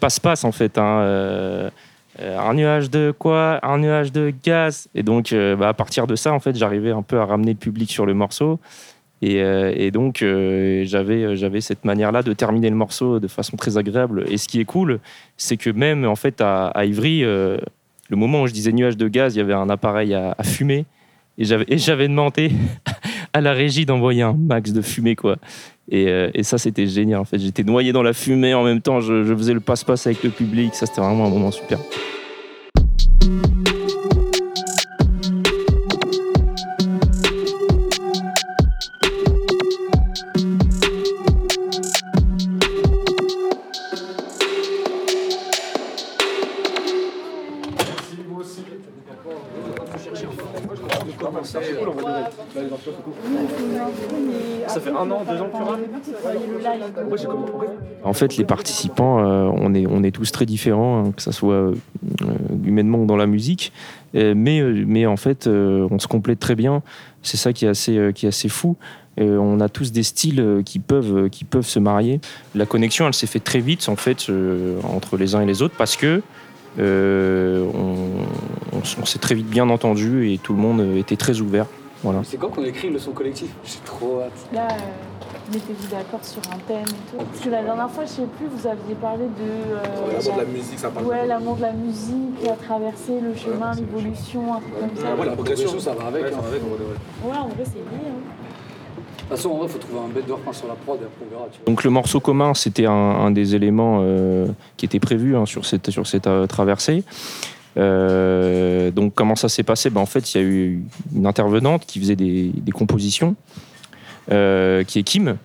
passe-passe, 0.00 0.42
en 0.44 0.52
fait. 0.52 0.78
hein, 0.78 1.00
euh, 1.00 1.70
un 2.18 2.54
nuage 2.54 2.88
de 2.88 3.12
quoi 3.18 3.60
Un 3.62 3.76
nuage 3.76 4.10
de 4.10 4.32
gaz. 4.42 4.88
Et 4.94 5.02
donc, 5.02 5.34
bah, 5.34 5.68
à 5.68 5.74
partir 5.74 6.06
de 6.06 6.16
ça, 6.16 6.32
en 6.32 6.40
fait, 6.40 6.56
j'arrivais 6.56 6.92
un 6.92 7.02
peu 7.02 7.20
à 7.20 7.26
ramener 7.26 7.52
le 7.52 7.58
public 7.58 7.90
sur 7.90 8.06
le 8.06 8.14
morceau. 8.14 8.58
Et, 9.24 9.40
euh, 9.40 9.72
et 9.74 9.90
donc, 9.90 10.20
euh, 10.20 10.84
j'avais 10.84 11.34
j'avais 11.34 11.62
cette 11.62 11.86
manière-là 11.86 12.22
de 12.22 12.34
terminer 12.34 12.68
le 12.68 12.76
morceau 12.76 13.20
de 13.20 13.26
façon 13.26 13.56
très 13.56 13.78
agréable. 13.78 14.26
Et 14.28 14.36
ce 14.36 14.46
qui 14.46 14.60
est 14.60 14.66
cool, 14.66 15.00
c'est 15.38 15.56
que 15.56 15.70
même 15.70 16.04
en 16.04 16.14
fait 16.14 16.42
à, 16.42 16.72
Ivry, 16.84 17.24
euh, 17.24 17.56
le 18.10 18.16
moment 18.18 18.42
où 18.42 18.46
je 18.46 18.52
disais 18.52 18.70
nuage 18.70 18.98
de 18.98 19.08
gaz, 19.08 19.34
il 19.34 19.38
y 19.38 19.40
avait 19.40 19.54
un 19.54 19.70
appareil 19.70 20.12
à, 20.12 20.36
fumer. 20.42 20.84
Et 21.38 21.44
j'avais 21.46 22.06
demandé 22.06 22.52
à 23.32 23.40
la 23.40 23.54
régie 23.54 23.86
d'envoyer 23.86 24.20
un 24.20 24.34
max 24.34 24.72
de 24.72 24.82
fumée, 24.82 25.16
quoi. 25.16 25.36
Et, 25.90 26.08
euh, 26.08 26.30
ça, 26.42 26.58
c'était 26.58 26.86
génial. 26.86 27.20
En 27.20 27.24
fait, 27.24 27.38
j'étais 27.38 27.64
noyé 27.64 27.92
dans 27.92 28.02
la 28.02 28.12
fumée 28.12 28.52
en 28.52 28.62
même 28.62 28.82
temps. 28.82 29.00
Je 29.00 29.34
faisais 29.34 29.54
le 29.54 29.60
passe-passe 29.60 30.06
avec 30.06 30.22
le 30.22 30.28
public. 30.28 30.74
Ça, 30.74 30.84
c'était 30.84 31.00
vraiment 31.00 31.24
un 31.24 31.30
moment 31.30 31.50
super. 31.50 31.78
Ça 54.66 54.80
fait 54.80 54.90
un 54.90 55.10
an, 55.10 55.22
deux 55.28 55.40
ans 55.40 55.48
que 55.50 55.56
tu 55.56 55.62
En 58.02 58.12
fait, 58.12 58.36
les 58.36 58.44
participants, 58.44 59.18
euh, 59.24 59.50
on, 59.54 59.74
est, 59.74 59.86
on 59.86 60.02
est 60.02 60.10
tous 60.10 60.30
très 60.32 60.46
différents, 60.46 61.04
hein, 61.06 61.12
que 61.16 61.22
ce 61.22 61.32
soit 61.32 61.54
euh, 61.54 61.74
humainement 62.64 62.98
ou 62.98 63.06
dans 63.06 63.16
la 63.16 63.26
musique. 63.26 63.72
Euh, 64.14 64.34
mais, 64.36 64.60
euh, 64.60 64.84
mais 64.86 65.06
en 65.06 65.16
fait, 65.16 65.46
euh, 65.46 65.86
on 65.90 65.98
se 65.98 66.06
complète 66.08 66.40
très 66.40 66.54
bien. 66.54 66.82
C'est 67.22 67.36
ça 67.36 67.52
qui 67.52 67.64
est 67.64 67.68
assez, 67.68 67.96
euh, 67.96 68.12
qui 68.12 68.26
est 68.26 68.28
assez 68.28 68.48
fou. 68.48 68.76
Euh, 69.20 69.38
on 69.38 69.60
a 69.60 69.68
tous 69.68 69.92
des 69.92 70.02
styles 70.02 70.40
euh, 70.40 70.62
qui 70.62 70.78
peuvent, 70.80 71.16
euh, 71.16 71.28
qui 71.28 71.44
peuvent 71.44 71.66
se 71.66 71.78
marier. 71.78 72.20
La 72.54 72.66
connexion, 72.66 73.06
elle 73.06 73.14
s'est 73.14 73.26
faite 73.28 73.44
très 73.44 73.60
vite, 73.60 73.88
en 73.88 73.96
fait, 73.96 74.26
euh, 74.28 74.78
entre 74.82 75.16
les 75.16 75.34
uns 75.34 75.40
et 75.40 75.46
les 75.46 75.62
autres, 75.62 75.76
parce 75.78 75.96
que 75.96 76.20
euh, 76.80 77.64
on, 77.74 78.76
on 78.76 78.80
s- 78.80 78.96
on 79.00 79.04
s'est 79.06 79.20
très 79.20 79.36
vite 79.36 79.48
bien 79.48 79.68
entendu 79.70 80.32
et 80.32 80.38
tout 80.38 80.52
le 80.54 80.58
monde 80.60 80.80
euh, 80.80 80.98
était 80.98 81.16
très 81.16 81.40
ouvert. 81.40 81.66
Voilà. 82.04 82.20
C'est 82.22 82.36
quand 82.36 82.50
qu'on 82.50 82.62
écrit 82.64 82.90
le 82.90 82.98
son 83.00 83.10
collectif 83.12 83.48
J'ai 83.64 83.78
trop 83.84 84.20
hâte. 84.20 84.32
Là, 84.52 84.68
euh, 84.70 85.52
mettez-vous 85.52 85.88
d'accord 85.90 86.20
sur 86.22 86.42
un 86.52 86.58
thème 86.68 86.84
et 86.86 87.10
tout. 87.10 87.16
Parce 87.24 87.40
que 87.40 87.48
la 87.50 87.62
dernière 87.62 87.90
fois, 87.90 88.04
je 88.04 88.10
sais 88.10 88.26
plus, 88.38 88.46
vous 88.46 88.66
aviez 88.66 88.94
parlé 88.94 89.24
de. 89.24 89.74
euh, 89.74 90.12
L'amour 90.12 90.34
de 90.34 90.38
la 90.40 90.44
musique, 90.46 90.78
ça 90.78 90.90
parle. 90.90 91.06
Ouais, 91.06 91.26
l'amour 91.26 91.56
de 91.56 91.62
la 91.62 91.72
musique, 91.72 92.46
à 92.46 92.52
traverser 92.62 93.18
le 93.20 93.34
chemin, 93.34 93.72
l'évolution, 93.74 94.54
un 94.54 94.60
truc 94.60 94.78
comme 94.80 94.96
ça. 95.02 95.14
Ouais, 95.16 95.26
la 95.26 95.32
progression, 95.32 95.78
ça 95.80 95.94
va 95.94 96.06
avec. 96.08 96.22
Ouais, 96.24 96.28
hein. 96.28 96.36
ça 96.36 96.40
va 96.42 96.48
avec, 96.48 96.60
on 96.64 96.70
va 96.70 96.76
dire. 96.76 96.86
Ouais, 97.24 97.38
en 97.38 97.48
vrai, 97.48 97.64
c'est 97.64 97.72
lié. 97.78 98.06
hein. 98.06 98.12
De 99.16 99.28
toute 99.30 99.38
façon, 99.38 99.50
en 99.52 99.56
vrai, 99.56 99.68
faut 99.68 99.78
trouver 99.78 100.00
un 100.04 100.08
bête 100.14 100.26
de 100.26 100.32
refrain 100.32 100.52
sur 100.52 100.68
la 100.68 100.74
prod 100.74 100.98
et 101.00 101.04
après 101.04 101.24
on 101.26 101.30
verra. 101.34 101.48
Tu 101.50 101.58
vois. 101.58 101.64
Donc 101.66 101.82
le 101.82 101.88
morceau 101.88 102.20
commun, 102.20 102.52
c'était 102.52 102.84
un, 102.84 102.92
un 102.92 103.30
des 103.30 103.54
éléments 103.54 104.00
euh, 104.02 104.46
qui 104.76 104.84
était 104.84 105.00
prévu 105.00 105.34
hein, 105.34 105.46
sur 105.46 105.64
cette, 105.64 105.90
sur 105.90 106.06
cette 106.06 106.26
euh, 106.26 106.46
traversée. 106.46 107.02
Euh, 107.78 108.23
donc 108.90 109.14
comment 109.14 109.36
ça 109.36 109.48
s'est 109.48 109.62
passé? 109.62 109.90
Ben, 109.90 110.00
En 110.00 110.06
fait, 110.06 110.34
il 110.34 110.40
y 110.40 110.40
a 110.40 110.46
eu 110.46 110.82
une 111.14 111.26
intervenante 111.26 111.86
qui 111.86 112.00
faisait 112.00 112.16
des, 112.16 112.50
des 112.54 112.72
compositions, 112.72 113.36
euh, 114.32 114.84
qui 114.84 114.98
est 114.98 115.02
Kim, 115.02 115.36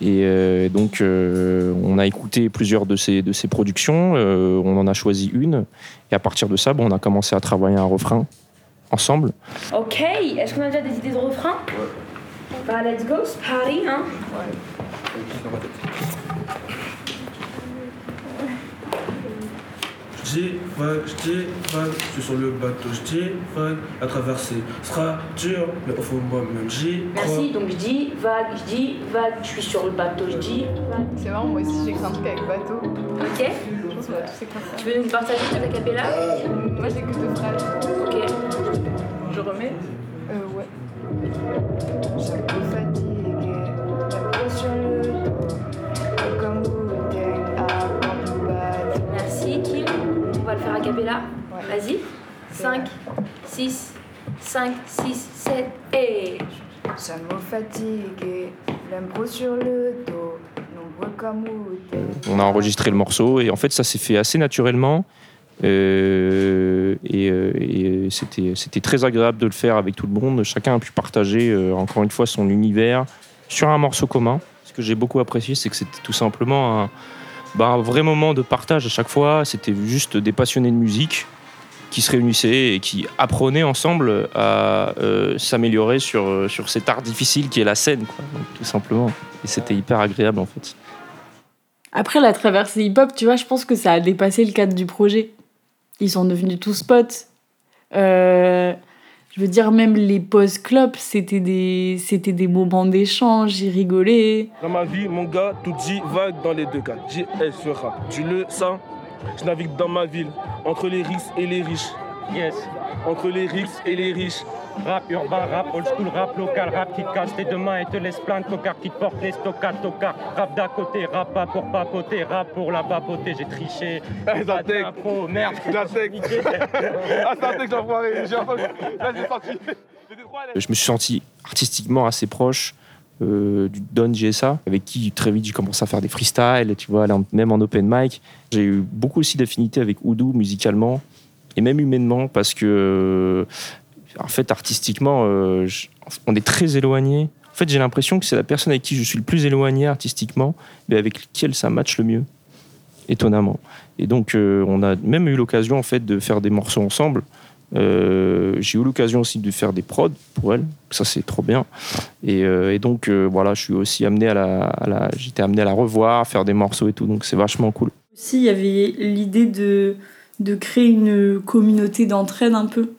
Et 0.00 0.22
euh, 0.22 0.68
donc, 0.68 1.00
euh, 1.00 1.74
on 1.82 1.98
a 1.98 2.06
écouté 2.06 2.48
plusieurs 2.48 2.86
de 2.86 2.94
ces, 2.94 3.20
de 3.20 3.32
ces 3.32 3.48
productions, 3.48 4.14
euh, 4.14 4.60
on 4.64 4.76
en 4.78 4.86
a 4.86 4.94
choisi 4.94 5.28
une, 5.32 5.64
et 6.12 6.14
à 6.14 6.20
partir 6.20 6.48
de 6.48 6.56
ça, 6.56 6.72
bon, 6.72 6.86
on 6.86 6.94
a 6.94 7.00
commencé 7.00 7.34
à 7.34 7.40
travailler 7.40 7.76
un 7.76 7.84
refrain 7.84 8.24
ensemble. 8.92 9.32
Ok, 9.76 10.00
est-ce 10.00 10.54
qu'on 10.54 10.62
a 10.62 10.70
déjà 10.70 10.82
des 10.82 10.96
idées 10.96 11.10
de 11.10 11.16
refrain? 11.16 11.56
Bah, 12.66 12.82
let's 12.82 13.04
go, 13.04 13.16
c'est 13.24 13.40
party, 13.40 13.80
hein 13.86 14.04
Divague, 20.28 21.06
divague, 21.22 21.92
je 21.98 22.12
suis 22.12 22.22
sur 22.22 22.34
le 22.34 22.50
bateau, 22.50 22.88
je 22.92 23.00
divague, 23.00 23.78
la 23.98 24.06
traversée 24.06 24.62
sera 24.82 25.16
dure, 25.38 25.68
mais 25.86 25.96
au 25.96 26.02
fond 26.02 26.16
moi-même 26.30 26.68
crois. 26.68 27.14
Merci, 27.14 27.50
donc 27.52 27.70
je 27.70 27.76
dis 27.76 28.12
vague, 28.18 28.46
je 28.56 28.74
dis 28.74 28.96
vague, 29.10 29.34
je 29.42 29.48
suis 29.48 29.62
sur 29.62 29.86
le 29.86 29.92
bateau, 29.92 30.24
je 30.28 30.36
dis 30.36 30.66
vague. 30.90 31.06
C'est 31.16 31.30
marrant, 31.30 31.46
moi 31.46 31.62
aussi 31.62 31.72
j'ai 31.84 31.90
écrit 31.92 32.04
un 32.04 32.10
truc 32.10 32.26
avec 32.26 32.46
bateau. 32.46 32.80
Ok 32.82 33.50
Je 33.88 33.94
pense 33.94 34.06
qu'on 34.06 34.12
va 34.12 34.20
tous 34.20 34.42
écrire 34.42 34.60
ça. 34.70 34.76
Tu 34.76 34.84
veux 34.84 35.02
nous 35.02 35.08
partager 35.08 35.38
ta 35.50 35.66
capella 35.66 36.02
Moi 36.76 36.88
j'ai 36.90 37.00
que 37.00 37.06
deux 37.06 37.34
phrases. 37.34 37.64
Ok. 38.06 38.67
5, 54.58 54.74
6, 55.06 55.28
7 55.34 55.66
et. 55.92 56.38
Fatigué, 57.48 58.52
l'impro 58.90 59.24
sur 59.24 59.54
le 59.54 59.94
dos, 60.04 60.38
nombreux 60.74 61.14
comme. 61.16 61.44
On 62.28 62.40
a 62.40 62.42
enregistré 62.42 62.90
le 62.90 62.96
morceau, 62.96 63.38
et 63.38 63.50
en 63.50 63.56
fait, 63.56 63.72
ça 63.72 63.84
s'est 63.84 64.00
fait 64.00 64.16
assez 64.16 64.36
naturellement. 64.36 65.04
Euh, 65.62 66.96
et 67.04 67.30
euh, 67.30 67.52
et 67.56 68.08
c'était 68.10 68.54
c'était 68.56 68.80
très 68.80 69.04
agréable 69.04 69.38
de 69.38 69.46
le 69.46 69.52
faire 69.52 69.76
avec 69.76 69.94
tout 69.94 70.08
le 70.08 70.20
monde. 70.20 70.42
Chacun 70.42 70.74
a 70.74 70.78
pu 70.80 70.90
partager, 70.90 71.50
euh, 71.50 71.72
encore 71.72 72.02
une 72.02 72.10
fois, 72.10 72.26
son 72.26 72.48
univers 72.48 73.04
sur 73.46 73.68
un 73.68 73.78
morceau 73.78 74.08
commun. 74.08 74.40
Ce 74.64 74.72
que 74.72 74.82
j'ai 74.82 74.96
beaucoup 74.96 75.20
apprécié, 75.20 75.54
c'est 75.54 75.68
que 75.68 75.76
c'était 75.76 76.02
tout 76.02 76.12
simplement 76.12 76.82
un, 76.82 76.90
bah, 77.54 77.68
un 77.68 77.78
vrai 77.80 78.02
moment 78.02 78.34
de 78.34 78.42
partage 78.42 78.86
à 78.86 78.88
chaque 78.88 79.08
fois. 79.08 79.44
C'était 79.44 79.74
juste 79.86 80.16
des 80.16 80.32
passionnés 80.32 80.72
de 80.72 80.76
musique 80.76 81.26
qui 81.90 82.02
se 82.02 82.10
réunissaient 82.10 82.74
et 82.74 82.80
qui 82.80 83.06
apprenaient 83.18 83.62
ensemble 83.62 84.28
à 84.34 84.94
euh, 84.98 85.38
s'améliorer 85.38 85.98
sur, 85.98 86.26
euh, 86.26 86.48
sur 86.48 86.68
cet 86.68 86.88
art 86.88 87.02
difficile 87.02 87.48
qui 87.48 87.60
est 87.60 87.64
la 87.64 87.74
scène, 87.74 88.04
quoi, 88.04 88.24
donc, 88.34 88.44
tout 88.56 88.64
simplement. 88.64 89.10
Et 89.44 89.46
c'était 89.46 89.74
hyper 89.74 90.00
agréable 90.00 90.38
en 90.38 90.46
fait. 90.46 90.74
Après 91.92 92.20
la 92.20 92.32
traversée 92.32 92.84
hip-hop, 92.84 93.14
tu 93.14 93.24
vois, 93.24 93.36
je 93.36 93.44
pense 93.44 93.64
que 93.64 93.74
ça 93.74 93.92
a 93.92 94.00
dépassé 94.00 94.44
le 94.44 94.52
cadre 94.52 94.74
du 94.74 94.86
projet. 94.86 95.30
Ils 96.00 96.10
sont 96.10 96.24
devenus 96.24 96.60
tous 96.60 96.82
potes. 96.82 97.26
Euh, 97.94 98.74
je 99.34 99.40
veux 99.40 99.48
dire, 99.48 99.70
même 99.70 99.94
les 99.94 100.20
pauses 100.20 100.58
club, 100.58 100.96
c'était 100.96 101.40
des, 101.40 101.96
c'était 101.98 102.32
des 102.32 102.48
moments 102.48 102.84
d'échange, 102.84 103.60
ils 103.60 103.70
rigolaient. 103.70 104.48
Dans 104.62 104.68
ma 104.68 104.84
vie, 104.84 105.08
mon 105.08 105.24
gars, 105.24 105.54
tout 105.64 105.74
dit 105.86 106.00
vague 106.06 106.34
dans 106.42 106.52
les 106.52 106.66
deux 106.66 106.80
cas. 106.80 106.96
JS. 107.08 107.24
Tu 108.10 108.22
le 108.22 108.44
sens? 108.48 108.78
Je 109.36 109.44
navigue 109.44 109.74
dans 109.76 109.88
ma 109.88 110.06
ville, 110.06 110.30
entre 110.64 110.88
les 110.88 111.02
riches 111.02 111.30
et 111.36 111.46
les 111.46 111.62
riches. 111.62 111.88
Yes. 112.32 112.54
Entre 113.06 113.28
les 113.28 113.46
riches 113.46 113.68
et 113.86 113.96
les 113.96 114.12
riches. 114.12 114.42
Rap 114.86 115.10
urbain, 115.10 115.46
rap 115.46 115.74
old 115.74 115.86
school, 115.86 116.08
rap 116.14 116.36
local, 116.38 116.68
rap 116.72 116.94
qui 116.94 117.02
te 117.02 117.12
casse 117.12 117.34
tes 117.34 117.44
deux 117.44 117.56
mains 117.56 117.80
et 117.80 117.86
te 117.86 117.96
laisse 117.96 118.20
plein 118.20 118.40
de 118.42 118.46
tocards 118.46 118.78
qui 118.80 118.90
te 118.90 118.98
portent 118.98 119.20
les 119.20 119.32
stockards, 119.32 119.80
tocards. 119.82 120.14
Rap 120.36 120.54
d'à 120.54 120.68
côté, 120.68 121.06
rap 121.06 121.32
pas 121.34 121.46
pour 121.46 121.70
papoter, 121.72 122.22
rap 122.22 122.48
pour 122.54 122.70
la 122.70 122.84
papoter, 122.84 123.34
j'ai 123.36 123.44
triché. 123.46 124.02
Eh, 124.22 124.24
Pas 124.24 124.44
Zatec. 124.44 124.86
merde. 125.28 125.54
Zatec. 125.72 126.12
Ah, 127.26 127.52
truc, 127.56 127.70
j'enfoiré. 127.70 128.26
J'ai. 128.26 128.36
Là, 128.36 129.12
j'ai 129.14 129.20
l'aise. 129.22 129.76
Je 130.54 130.66
me 130.68 130.74
suis 130.74 130.84
senti 130.86 131.22
artistiquement 131.44 132.06
assez 132.06 132.26
proche 132.26 132.74
euh, 133.20 133.68
du 133.68 133.82
Don 133.92 134.12
GSA, 134.12 134.60
avec 134.66 134.84
qui 134.84 135.10
très 135.10 135.32
vite 135.32 135.44
j'ai 135.44 135.52
commencé 135.52 135.82
à 135.82 135.86
faire 135.86 136.00
des 136.00 136.08
freestyles, 136.08 136.74
tu 136.76 136.90
vois, 136.90 137.06
même 137.32 137.50
en 137.50 137.60
open 137.60 137.86
mic. 137.88 138.22
J'ai 138.52 138.62
eu 138.62 138.80
beaucoup 138.80 139.20
aussi 139.20 139.36
d'affinités 139.36 139.80
avec 139.80 139.98
Oudou 140.04 140.32
musicalement 140.32 141.00
et 141.56 141.60
même 141.60 141.80
humainement 141.80 142.28
parce 142.28 142.54
que, 142.54 142.66
euh, 142.66 143.44
en 144.20 144.28
fait, 144.28 144.50
artistiquement, 144.50 145.24
euh, 145.24 145.68
on 146.26 146.34
est 146.36 146.44
très 146.44 146.76
éloignés. 146.76 147.28
En 147.50 147.54
fait, 147.54 147.68
j'ai 147.68 147.80
l'impression 147.80 148.20
que 148.20 148.26
c'est 148.26 148.36
la 148.36 148.44
personne 148.44 148.70
avec 148.70 148.82
qui 148.82 148.94
je 148.94 149.02
suis 149.02 149.18
le 149.18 149.24
plus 149.24 149.44
éloigné 149.46 149.88
artistiquement, 149.88 150.54
mais 150.88 150.96
avec 150.96 151.20
laquelle 151.20 151.54
ça 151.54 151.70
match 151.70 151.98
le 151.98 152.04
mieux, 152.04 152.24
étonnamment. 153.08 153.58
Et 153.98 154.06
donc, 154.06 154.36
on 154.36 154.82
a 154.84 154.94
même 154.94 155.26
eu 155.26 155.34
l'occasion 155.34 155.76
en 155.76 155.82
fait 155.82 156.06
de 156.06 156.20
faire 156.20 156.40
des 156.40 156.50
morceaux 156.50 156.82
ensemble. 156.82 157.24
Euh, 157.76 158.56
j'ai 158.60 158.78
eu 158.78 158.84
l'occasion 158.84 159.20
aussi 159.20 159.38
de 159.38 159.50
faire 159.50 159.72
des 159.72 159.82
prods 159.82 160.10
pour 160.34 160.54
elle, 160.54 160.64
ça 160.90 161.04
c'est 161.04 161.24
trop 161.24 161.42
bien. 161.42 161.66
Et, 162.24 162.44
euh, 162.44 162.78
donc 162.78 163.08
euh, 163.08 163.28
voilà, 163.30 163.54
je 163.54 163.62
suis 163.62 163.74
aussi 163.74 164.06
amené 164.06 164.28
à 164.28 164.34
la, 164.34 165.10
j'étais 165.16 165.42
amené 165.42 165.62
à 165.62 165.64
la 165.64 165.72
revoir, 165.72 166.20
à 166.20 166.24
faire 166.24 166.44
des 166.44 166.54
morceaux 166.54 166.88
et 166.88 166.92
tout, 166.92 167.06
donc 167.06 167.24
c'est 167.24 167.36
vachement 167.36 167.70
cool. 167.70 167.90
Aussi, 168.14 168.38
il 168.38 168.44
y 168.44 168.48
avait 168.48 168.94
l'idée 168.98 169.46
de, 169.46 169.96
de 170.40 170.54
créer 170.54 170.86
une 170.86 171.40
communauté 171.40 172.06
d'entraide 172.06 172.54
un 172.54 172.66
peu. 172.66 172.90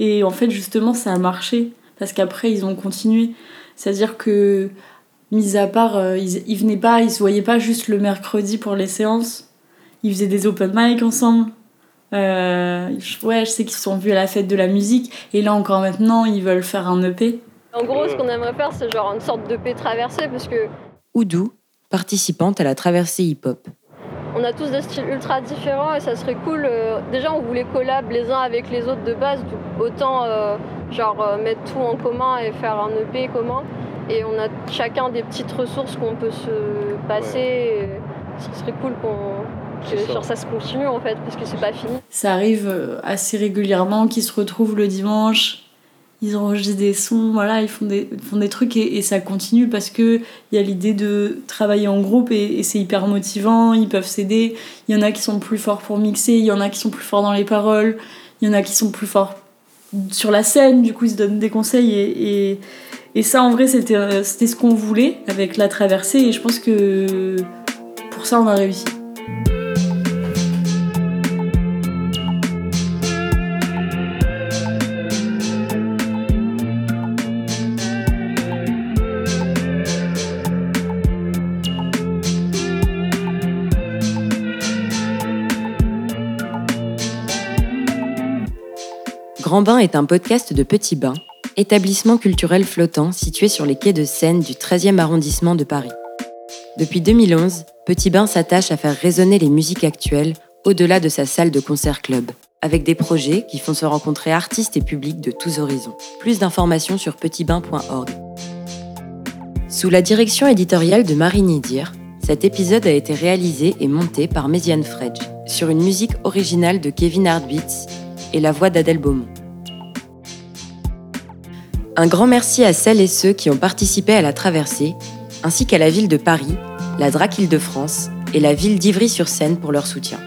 Et 0.00 0.22
en 0.24 0.30
fait, 0.30 0.50
justement, 0.50 0.94
ça 0.94 1.12
a 1.12 1.18
marché. 1.18 1.72
Parce 1.98 2.12
qu'après, 2.12 2.52
ils 2.52 2.64
ont 2.64 2.76
continué. 2.76 3.30
C'est-à-dire 3.74 4.16
que, 4.16 4.68
mis 5.32 5.56
à 5.56 5.66
part, 5.66 6.16
ils, 6.16 6.42
ils 6.46 6.56
venaient 6.56 6.76
pas, 6.76 7.00
ils 7.00 7.10
se 7.10 7.18
voyaient 7.20 7.42
pas 7.42 7.58
juste 7.58 7.88
le 7.88 7.98
mercredi 7.98 8.58
pour 8.58 8.76
les 8.76 8.86
séances. 8.86 9.48
Ils 10.02 10.12
faisaient 10.12 10.26
des 10.26 10.46
open 10.46 10.70
mic 10.74 11.02
ensemble. 11.02 11.50
Euh, 12.14 12.88
je- 12.98 13.24
ouais, 13.26 13.40
je 13.44 13.50
sais 13.50 13.64
qu'ils 13.64 13.76
sont 13.76 13.96
vus 13.98 14.12
à 14.12 14.14
la 14.14 14.26
fête 14.26 14.46
de 14.46 14.56
la 14.56 14.66
musique. 14.66 15.28
Et 15.32 15.42
là, 15.42 15.52
encore 15.52 15.80
maintenant, 15.80 16.24
ils 16.24 16.42
veulent 16.42 16.62
faire 16.62 16.88
un 16.88 17.02
EP. 17.02 17.40
En 17.74 17.84
gros, 17.84 18.08
ce 18.08 18.14
qu'on 18.16 18.28
aimerait 18.28 18.54
faire, 18.54 18.72
c'est 18.72 18.90
genre 18.92 19.12
une 19.14 19.20
sorte 19.20 19.48
de 19.48 19.56
paix 19.56 19.74
traversée, 19.74 20.26
parce 20.28 20.48
que 20.48 20.66
Oudou, 21.14 21.52
participante 21.90 22.60
à 22.60 22.64
la 22.64 22.74
traversée 22.74 23.24
hip-hop. 23.24 23.68
on 24.36 24.44
a 24.44 24.52
tous 24.52 24.70
des 24.70 24.82
styles 24.82 25.04
ultra 25.10 25.40
différents 25.40 25.94
et 25.94 26.00
ça 26.00 26.14
serait 26.16 26.36
cool. 26.44 26.64
euh, 26.64 27.00
déjà, 27.12 27.32
on 27.32 27.40
voulait 27.40 27.66
collab 27.72 28.10
les 28.10 28.30
uns 28.30 28.38
avec 28.40 28.70
les 28.70 28.82
autres 28.88 29.02
de 29.04 29.14
base, 29.14 29.40
donc 29.44 29.86
autant 29.86 30.24
euh, 30.24 30.56
genre 30.90 31.36
mettre 31.42 31.60
tout 31.72 31.80
en 31.80 31.96
commun 31.96 32.38
et 32.38 32.52
faire 32.52 32.76
un 32.78 32.90
EP 32.90 33.28
commun. 33.28 33.62
Et 34.10 34.24
on 34.24 34.38
a 34.38 34.48
chacun 34.70 35.08
des 35.10 35.22
petites 35.22 35.52
ressources 35.52 35.96
qu'on 35.96 36.14
peut 36.14 36.30
se 36.30 36.50
passer. 37.06 37.38
et 37.38 37.88
ce 38.38 38.60
serait 38.60 38.72
cool 38.80 38.92
qu'on 39.02 39.44
que 39.80 39.96
C'est 39.96 40.06
ça. 40.06 40.12
sur 40.12 40.24
ça 40.24 40.36
se 40.36 40.46
continue 40.46 40.86
en 40.86 41.00
fait, 41.00 41.16
parce 41.24 41.36
que 41.36 41.44
c'est 41.44 41.60
pas 41.60 41.72
fini. 41.72 41.92
Ça 42.10 42.32
arrive 42.32 42.68
euh, 42.68 42.98
assez 43.02 43.36
régulièrement 43.36 44.06
qu'ils 44.08 44.22
se 44.22 44.32
retrouvent 44.32 44.76
le 44.76 44.88
dimanche, 44.88 45.64
ils 46.20 46.36
enregistrent 46.36 46.76
des 46.76 46.94
sons, 46.94 47.30
voilà, 47.32 47.62
ils 47.62 47.68
font 47.68 47.86
des, 47.86 48.08
font 48.28 48.36
des 48.36 48.48
trucs 48.48 48.76
et, 48.76 48.98
et 48.98 49.02
ça 49.02 49.20
continue 49.20 49.68
parce 49.68 49.90
que 49.90 50.20
il 50.50 50.56
y 50.56 50.58
a 50.58 50.62
l'idée 50.62 50.92
de 50.92 51.38
travailler 51.46 51.86
en 51.86 52.00
groupe 52.00 52.32
et, 52.32 52.58
et 52.58 52.62
c'est 52.62 52.78
hyper 52.78 53.06
motivant, 53.06 53.72
ils 53.72 53.88
peuvent 53.88 54.06
s'aider. 54.06 54.56
Il 54.88 54.96
y 54.96 54.98
en 54.98 55.02
a 55.02 55.12
qui 55.12 55.22
sont 55.22 55.38
plus 55.38 55.58
forts 55.58 55.78
pour 55.78 55.98
mixer, 55.98 56.32
il 56.32 56.44
y 56.44 56.52
en 56.52 56.60
a 56.60 56.68
qui 56.68 56.78
sont 56.78 56.90
plus 56.90 57.04
forts 57.04 57.22
dans 57.22 57.32
les 57.32 57.44
paroles, 57.44 57.98
il 58.40 58.48
y 58.48 58.50
en 58.50 58.54
a 58.54 58.62
qui 58.62 58.74
sont 58.74 58.90
plus 58.90 59.06
forts 59.06 59.34
sur 60.10 60.30
la 60.30 60.42
scène, 60.42 60.82
du 60.82 60.92
coup 60.92 61.06
ils 61.06 61.12
se 61.12 61.16
donnent 61.16 61.38
des 61.38 61.50
conseils 61.50 61.92
et, 61.94 62.50
et, 62.50 62.60
et 63.14 63.22
ça 63.22 63.42
en 63.42 63.50
vrai 63.50 63.66
c'était 63.66 63.96
euh, 63.96 64.22
c'était 64.22 64.46
ce 64.46 64.54
qu'on 64.56 64.74
voulait 64.74 65.18
avec 65.28 65.56
la 65.56 65.68
traversée 65.68 66.18
et 66.18 66.32
je 66.32 66.40
pense 66.40 66.58
que 66.58 67.36
pour 68.10 68.26
ça 68.26 68.40
on 68.40 68.46
a 68.46 68.54
réussi. 68.54 68.84
Grand 89.58 89.74
Bain 89.74 89.78
est 89.78 89.96
un 89.96 90.04
podcast 90.04 90.52
de 90.52 90.62
Petit 90.62 90.94
Bain, 90.94 91.14
établissement 91.56 92.16
culturel 92.16 92.62
flottant 92.62 93.10
situé 93.10 93.48
sur 93.48 93.66
les 93.66 93.74
quais 93.74 93.92
de 93.92 94.04
Seine 94.04 94.38
du 94.38 94.52
13e 94.52 95.00
arrondissement 95.00 95.56
de 95.56 95.64
Paris. 95.64 95.90
Depuis 96.78 97.00
2011, 97.00 97.64
Petit 97.84 98.08
Bain 98.08 98.28
s'attache 98.28 98.70
à 98.70 98.76
faire 98.76 98.94
résonner 98.94 99.40
les 99.40 99.48
musiques 99.48 99.82
actuelles 99.82 100.34
au-delà 100.64 101.00
de 101.00 101.08
sa 101.08 101.26
salle 101.26 101.50
de 101.50 101.58
concert 101.58 102.02
club, 102.02 102.30
avec 102.62 102.84
des 102.84 102.94
projets 102.94 103.46
qui 103.50 103.58
font 103.58 103.74
se 103.74 103.84
rencontrer 103.84 104.30
artistes 104.30 104.76
et 104.76 104.80
publics 104.80 105.20
de 105.20 105.32
tous 105.32 105.58
horizons. 105.58 105.96
Plus 106.20 106.38
d'informations 106.38 106.96
sur 106.96 107.16
petitbain.org. 107.16 108.10
Sous 109.68 109.90
la 109.90 110.02
direction 110.02 110.46
éditoriale 110.46 111.02
de 111.02 111.14
Marie 111.14 111.42
Nidir, 111.42 111.94
cet 112.24 112.44
épisode 112.44 112.86
a 112.86 112.92
été 112.92 113.12
réalisé 113.12 113.74
et 113.80 113.88
monté 113.88 114.28
par 114.28 114.46
Méziane 114.46 114.84
Fredge, 114.84 115.18
sur 115.46 115.68
une 115.68 115.82
musique 115.82 116.14
originale 116.22 116.80
de 116.80 116.90
Kevin 116.90 117.26
Hardwitz 117.26 117.86
et 118.32 118.38
la 118.38 118.52
voix 118.52 118.70
d'Adèle 118.70 118.98
Beaumont. 118.98 119.26
Un 122.00 122.06
grand 122.06 122.28
merci 122.28 122.62
à 122.62 122.72
celles 122.72 123.00
et 123.00 123.08
ceux 123.08 123.32
qui 123.32 123.50
ont 123.50 123.56
participé 123.56 124.14
à 124.14 124.22
la 124.22 124.32
traversée 124.32 124.94
ainsi 125.42 125.66
qu'à 125.66 125.78
la 125.78 125.90
ville 125.90 126.06
de 126.06 126.16
Paris, 126.16 126.54
la 127.00 127.10
DRAC 127.10 127.38
Île-de-France 127.40 128.10
et 128.32 128.38
la 128.38 128.54
ville 128.54 128.78
d'Ivry-sur-Seine 128.78 129.56
pour 129.56 129.72
leur 129.72 129.84
soutien. 129.84 130.20